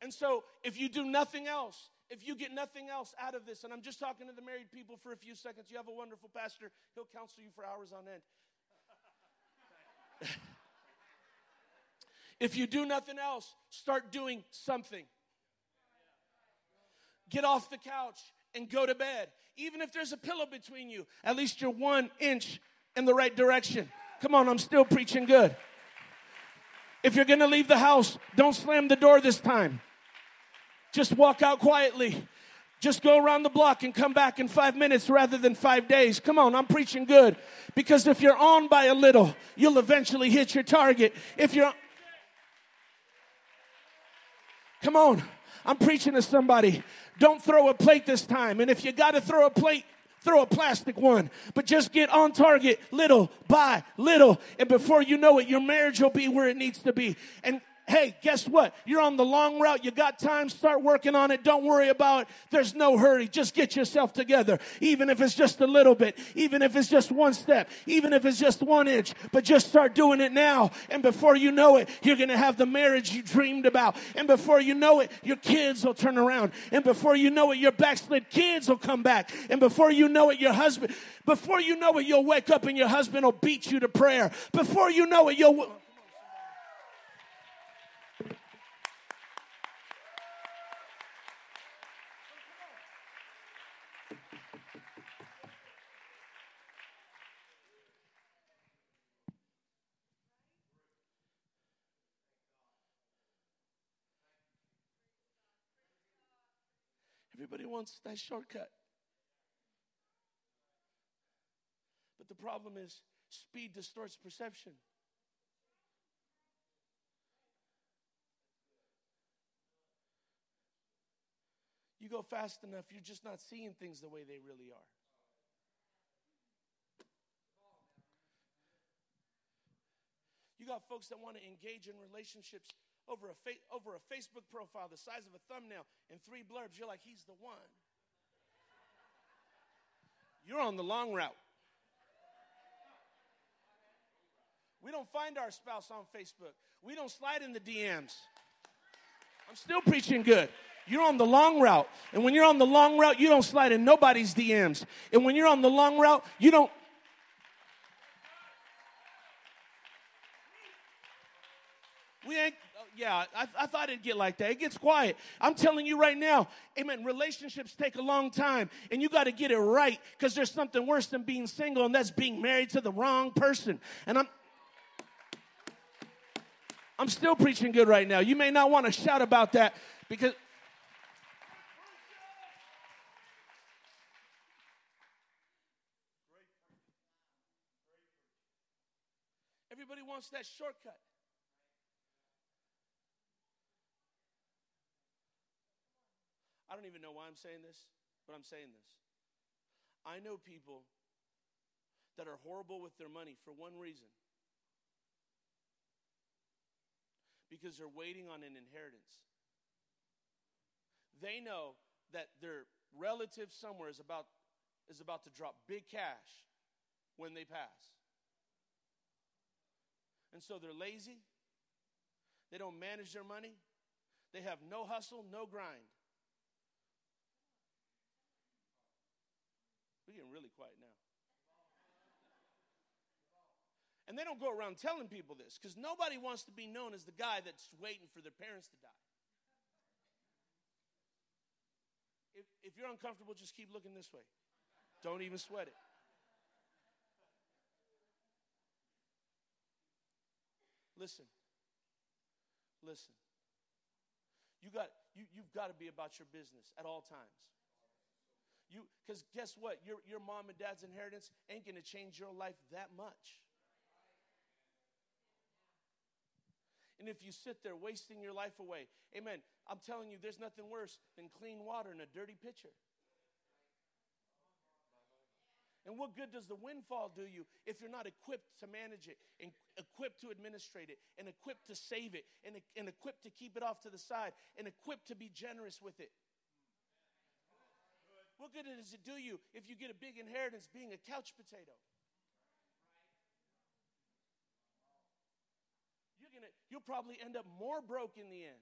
[0.00, 3.64] And so, if you do nothing else, if you get nothing else out of this,
[3.64, 5.92] and I'm just talking to the married people for a few seconds, you have a
[5.92, 8.20] wonderful pastor, he'll counsel you for hours on end.
[12.40, 15.04] if you do nothing else, start doing something.
[17.30, 18.20] Get off the couch
[18.54, 19.28] and go to bed.
[19.56, 22.60] Even if there's a pillow between you, at least you're one inch
[22.94, 23.90] in the right direction.
[24.20, 25.56] Come on, I'm still preaching good.
[27.02, 29.80] If you're gonna leave the house, don't slam the door this time.
[30.92, 32.26] Just walk out quietly.
[32.80, 36.18] Just go around the block and come back in five minutes rather than five days.
[36.18, 37.36] Come on, I'm preaching good.
[37.74, 41.14] Because if you're on by a little, you'll eventually hit your target.
[41.38, 41.72] If you're.
[44.82, 45.22] Come on,
[45.64, 46.82] I'm preaching to somebody.
[47.20, 48.60] Don't throw a plate this time.
[48.60, 49.84] And if you got to throw a plate,
[50.22, 51.30] throw a plastic one.
[51.54, 54.40] But just get on target little by little.
[54.58, 57.16] And before you know it, your marriage will be where it needs to be.
[57.44, 57.60] And
[57.92, 58.74] hey, guess what?
[58.86, 59.84] You're on the long route.
[59.84, 60.48] You got time.
[60.48, 61.44] Start working on it.
[61.44, 62.28] Don't worry about it.
[62.48, 63.28] There's no hurry.
[63.28, 64.58] Just get yourself together.
[64.80, 68.24] Even if it's just a little bit, even if it's just one step, even if
[68.24, 70.70] it's just one inch, but just start doing it now.
[70.88, 73.94] And before you know it, you're going to have the marriage you dreamed about.
[74.16, 76.52] And before you know it, your kids will turn around.
[76.70, 79.30] And before you know it, your backslid kids will come back.
[79.50, 80.94] And before you know it, your husband,
[81.26, 84.32] before you know it, you'll wake up and your husband will beat you to prayer.
[84.52, 85.70] Before you know it, you'll
[107.42, 108.70] Everybody wants that shortcut.
[112.16, 114.74] But the problem is speed distorts perception.
[121.98, 124.90] You go fast enough, you're just not seeing things the way they really are.
[130.60, 132.70] You got folks that want to engage in relationships
[133.12, 136.78] over a, fa- over a Facebook profile the size of a thumbnail and three blurbs,
[136.78, 137.54] you're like, he's the one.
[140.46, 141.36] You're on the long route.
[144.82, 146.54] We don't find our spouse on Facebook.
[146.82, 148.14] We don't slide in the DMs.
[149.48, 150.48] I'm still preaching good.
[150.88, 151.88] You're on the long route.
[152.12, 154.84] And when you're on the long route, you don't slide in nobody's DMs.
[155.12, 156.70] And when you're on the long route, you don't
[162.28, 162.54] We ain't
[162.96, 164.50] yeah, I, I, thought it'd get like that.
[164.50, 165.16] It gets quiet.
[165.40, 167.04] I'm telling you right now, amen.
[167.04, 170.86] Relationships take a long time, and you got to get it right because there's something
[170.86, 173.80] worse than being single, and that's being married to the wrong person.
[174.06, 174.28] And I'm.
[176.98, 178.20] I'm still preaching good right now.
[178.20, 179.74] You may not want to shout about that
[180.08, 180.34] because
[189.72, 190.96] Everybody wants that shortcut.
[196.72, 197.84] I don't even know why I'm saying this,
[198.24, 198.88] but I'm saying this.
[200.08, 200.88] I know people
[202.16, 204.08] that are horrible with their money for one reason
[207.52, 209.20] because they're waiting on an inheritance.
[211.20, 211.76] They know
[212.16, 212.64] that their
[212.96, 214.24] relative somewhere is about,
[214.88, 216.48] is about to drop big cash
[217.20, 217.92] when they pass.
[220.32, 221.20] And so they're lazy,
[222.50, 223.60] they don't manage their money,
[224.32, 225.91] they have no hustle, no grind.
[230.06, 230.92] We're getting really quiet now.
[234.08, 237.04] And they don't go around telling people this because nobody wants to be known as
[237.04, 239.00] the guy that's waiting for their parents to die.
[242.34, 244.26] If, if you're uncomfortable, just keep looking this way.
[245.02, 245.78] Don't even sweat it.
[250.98, 251.24] Listen.
[252.84, 253.14] Listen.
[254.62, 257.34] You got you, you've got to be about your business at all times.
[258.72, 259.78] You because guess what?
[259.84, 263.38] Your your mom and dad's inheritance ain't gonna change your life that much.
[266.98, 270.70] And if you sit there wasting your life away, amen, I'm telling you, there's nothing
[270.70, 272.70] worse than clean water in a dirty pitcher.
[275.82, 279.18] And what good does the windfall do you if you're not equipped to manage it,
[279.42, 283.56] and equipped to administrate it, and equipped to save it, and, and equipped to keep
[283.56, 286.14] it off to the side, and equipped to be generous with it?
[288.42, 291.30] What good does it do you if you get a big inheritance being a couch
[291.38, 291.70] potato?
[296.18, 298.58] You're gonna, you'll probably end up more broke in the end.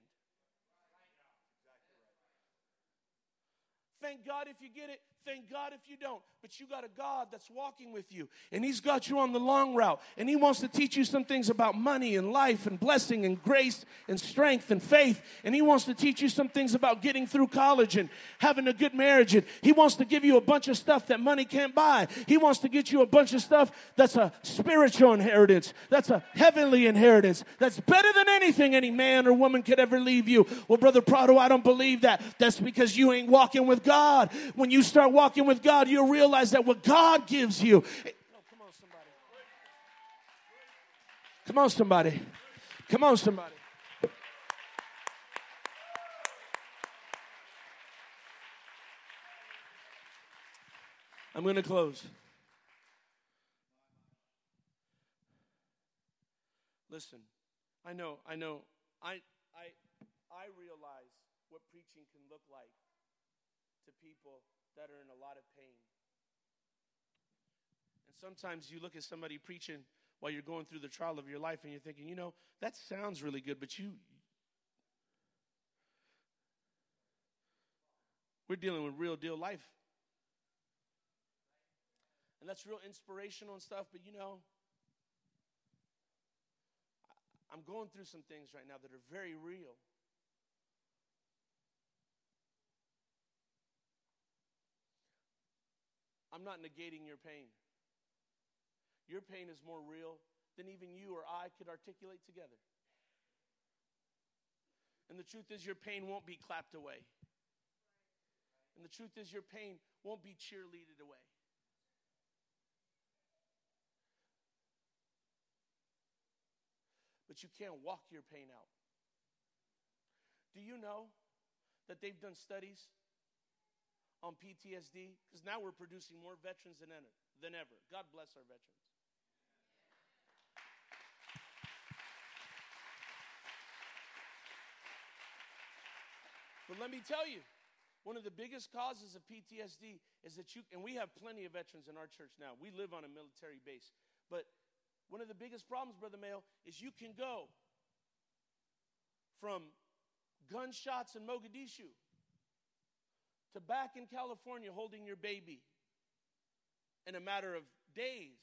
[3.99, 5.01] Thank God if you get it.
[5.25, 6.21] Thank God if you don't.
[6.41, 9.39] But you got a God that's walking with you, and He's got you on the
[9.39, 12.79] long route, and He wants to teach you some things about money and life and
[12.79, 15.21] blessing and grace and strength and faith.
[15.43, 18.09] And He wants to teach you some things about getting through college and
[18.39, 19.35] having a good marriage.
[19.35, 22.07] And He wants to give you a bunch of stuff that money can't buy.
[22.25, 26.23] He wants to get you a bunch of stuff that's a spiritual inheritance, that's a
[26.33, 30.47] heavenly inheritance, that's better than anything any man or woman could ever leave you.
[30.67, 32.19] Well, Brother Prado, I don't believe that.
[32.39, 34.31] That's because you ain't walking with God.
[34.55, 37.81] When you start walking with God, you'll realize that what God gives you.
[37.81, 39.09] come on, somebody.
[41.47, 42.21] Come on, somebody.
[42.89, 43.55] Come on, somebody.
[51.33, 52.03] I'm going to close.
[56.91, 57.19] Listen,
[57.87, 58.67] I know, I know,
[59.01, 59.23] I,
[59.55, 59.71] I,
[60.27, 61.15] I realize
[61.49, 62.75] what preaching can look like
[63.87, 64.43] to people
[64.77, 65.75] that are in a lot of pain.
[68.07, 69.83] And sometimes you look at somebody preaching
[70.19, 72.75] while you're going through the trial of your life and you're thinking, you know, that
[72.75, 73.93] sounds really good, but you.
[78.47, 79.65] We're dealing with real deal life.
[82.41, 84.39] And that's real inspirational and stuff, but you know,
[87.53, 89.75] I'm going through some things right now that are very real.
[96.31, 97.51] I'm not negating your pain.
[99.07, 100.23] Your pain is more real
[100.55, 102.59] than even you or I could articulate together.
[105.11, 107.03] And the truth is, your pain won't be clapped away.
[108.75, 111.19] And the truth is, your pain won't be cheerleaded away.
[117.27, 118.71] But you can't walk your pain out.
[120.55, 121.11] Do you know
[121.87, 122.87] that they've done studies
[124.23, 125.17] on PTSD?
[125.27, 127.09] Because now we're producing more veterans than ever,
[127.41, 127.75] than ever.
[127.89, 128.81] God bless our veterans.
[136.69, 137.43] But let me tell you,
[138.07, 141.51] one of the biggest causes of PTSD is that you, and we have plenty of
[141.51, 142.55] veterans in our church now.
[142.63, 143.91] We live on a military base.
[144.31, 144.47] But
[145.09, 147.51] one of the biggest problems, Brother Mayo, is you can go
[149.41, 149.67] from
[150.47, 151.91] gunshots in Mogadishu
[153.53, 155.61] to back in California holding your baby
[157.07, 157.63] in a matter of
[157.95, 158.39] days.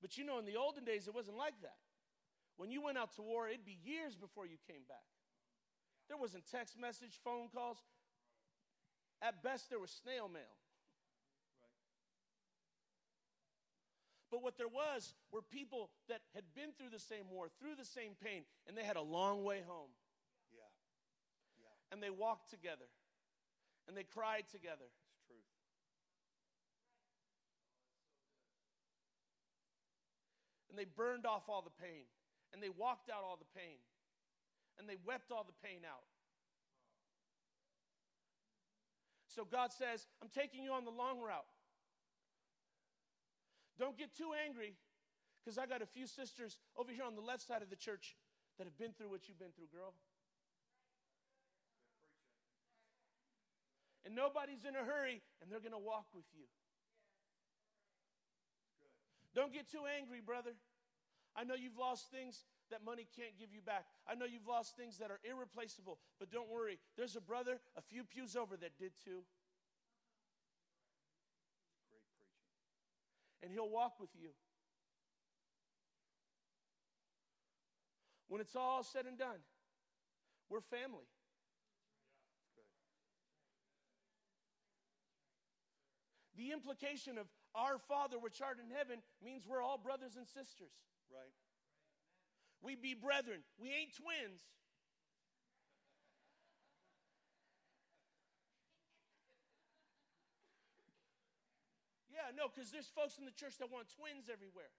[0.00, 1.76] But you know, in the olden days, it wasn't like that.
[2.56, 5.04] When you went out to war, it'd be years before you came back.
[6.08, 7.78] There wasn't text message, phone calls.
[9.20, 10.56] At best, there was snail mail.
[14.30, 17.84] But what there was were people that had been through the same war, through the
[17.84, 19.90] same pain, and they had a long way home
[21.92, 22.88] and they walked together
[23.88, 24.86] and they cried together.
[24.86, 25.42] It's true.
[30.70, 32.04] And they burned off all the pain
[32.52, 33.78] and they walked out all the pain
[34.78, 36.04] and they wept all the pain out.
[39.28, 41.44] So God says, I'm taking you on the long route.
[43.78, 44.74] Don't get too angry
[45.44, 48.16] because I got a few sisters over here on the left side of the church
[48.56, 49.92] that have been through what you've been through, girl.
[54.06, 56.46] And nobody's in a hurry, and they're going to walk with you.
[59.34, 60.54] Don't get too angry, brother.
[61.34, 63.84] I know you've lost things that money can't give you back.
[64.08, 66.78] I know you've lost things that are irreplaceable, but don't worry.
[66.96, 69.26] There's a brother a few pews over that did too.
[71.90, 72.30] Great preaching.
[73.42, 74.30] And he'll walk with you.
[78.28, 79.42] When it's all said and done,
[80.48, 81.06] we're family.
[86.36, 90.72] The implication of our Father which art in heaven means we're all brothers and sisters.
[91.10, 91.32] Right.
[92.60, 93.40] We be brethren.
[93.58, 94.44] We ain't twins.
[102.12, 104.72] Yeah, no, because there's folks in the church that want twins everywhere.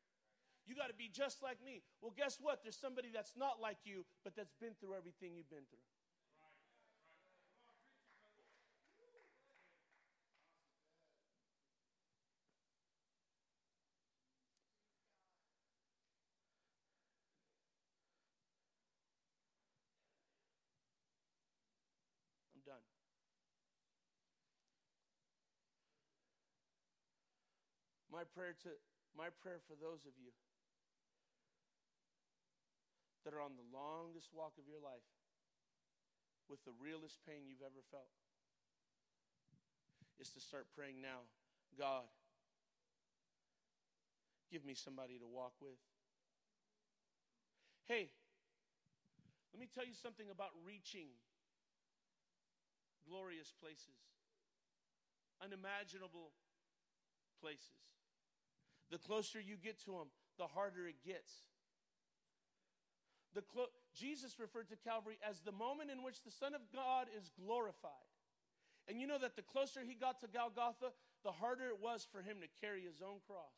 [0.65, 1.81] You got to be just like me.
[2.01, 2.59] Well, guess what?
[2.61, 5.85] There's somebody that's not like you, but that's been through everything you've been through.
[22.57, 22.83] I'm done.
[28.17, 28.73] My prayer to
[29.13, 30.33] my prayer for those of you
[33.21, 35.05] that are on the longest walk of your life
[36.49, 38.09] with the realest pain you've ever felt
[40.17, 41.29] is to start praying now
[41.77, 42.09] God,
[44.49, 45.77] give me somebody to walk with.
[47.85, 48.09] Hey,
[49.53, 51.13] let me tell you something about reaching
[53.05, 54.01] glorious places,
[55.37, 56.33] unimaginable
[57.45, 57.77] places.
[58.91, 60.07] The closer you get to Him,
[60.37, 61.33] the harder it gets.
[63.33, 67.07] The clo- Jesus referred to Calvary as the moment in which the Son of God
[67.17, 67.91] is glorified.
[68.87, 72.21] And you know that the closer he got to Golgotha, the harder it was for
[72.21, 73.53] him to carry his own cross.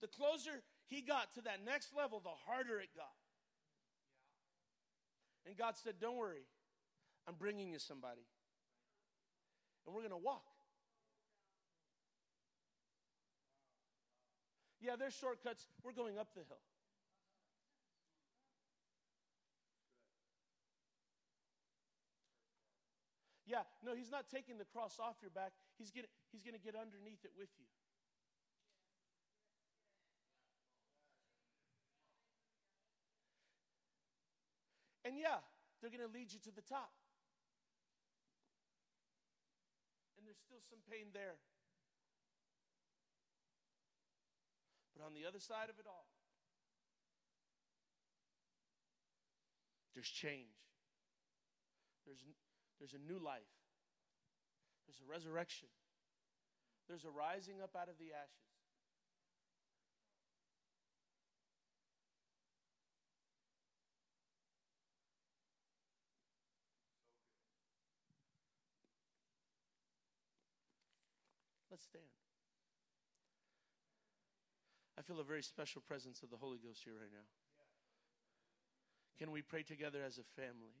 [0.00, 3.06] The closer he got to that next level, the harder it got.
[5.46, 6.44] And God said, Don't worry,
[7.28, 8.26] I'm bringing you somebody.
[9.86, 10.44] And we're going to walk.
[14.80, 15.66] Yeah, there's shortcuts.
[15.82, 16.60] We're going up the hill.
[23.46, 25.52] Yeah, no, he's not taking the cross off your back.
[25.78, 27.68] He's going he's to get underneath it with you.
[35.04, 35.44] And yeah,
[35.80, 36.88] they're going to lead you to the top.
[40.16, 41.38] And there's still some pain there.
[44.94, 46.06] But on the other side of it all,
[49.94, 50.58] there's change.
[52.06, 52.22] There's,
[52.78, 53.50] there's a new life.
[54.86, 55.68] There's a resurrection.
[56.88, 58.53] There's a rising up out of the ashes.
[71.74, 72.06] Let's stand.
[74.94, 77.26] I feel a very special presence of the Holy Ghost here right now.
[79.18, 80.78] Can we pray together as a family?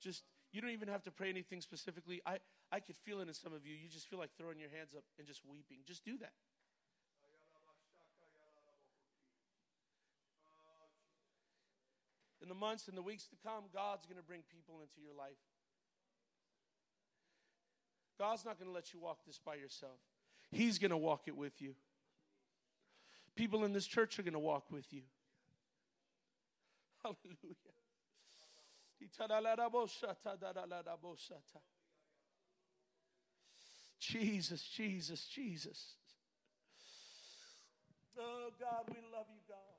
[0.00, 2.22] Just, you don't even have to pray anything specifically.
[2.24, 2.40] I,
[2.72, 3.76] I could feel it in some of you.
[3.76, 5.84] You just feel like throwing your hands up and just weeping.
[5.84, 6.32] Just do that.
[12.40, 15.12] In the months and the weeks to come, God's going to bring people into your
[15.12, 15.36] life.
[18.18, 19.98] God's not going to let you walk this by yourself,
[20.50, 21.74] He's going to walk it with you.
[23.34, 25.02] People in this church are going to walk with you.
[27.02, 27.54] Hallelujah.
[33.98, 35.96] Jesus, Jesus, Jesus.
[38.18, 39.76] Oh God, we love you, God.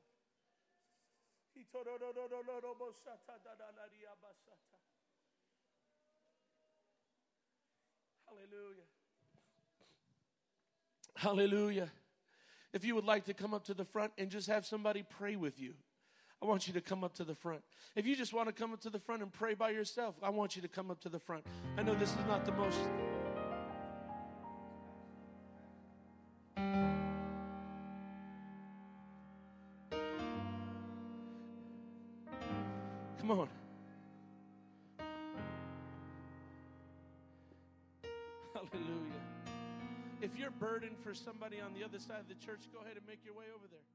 [8.28, 8.84] Hallelujah.
[11.16, 11.92] Hallelujah.
[12.74, 15.36] If you would like to come up to the front and just have somebody pray
[15.36, 15.74] with you,
[16.42, 17.62] I want you to come up to the front.
[17.96, 20.30] If you just want to come up to the front and pray by yourself, I
[20.30, 21.46] want you to come up to the front.
[21.78, 22.78] I know this is not the most.
[41.08, 43.48] For somebody on the other side of the church, go ahead and make your way
[43.56, 43.88] over there.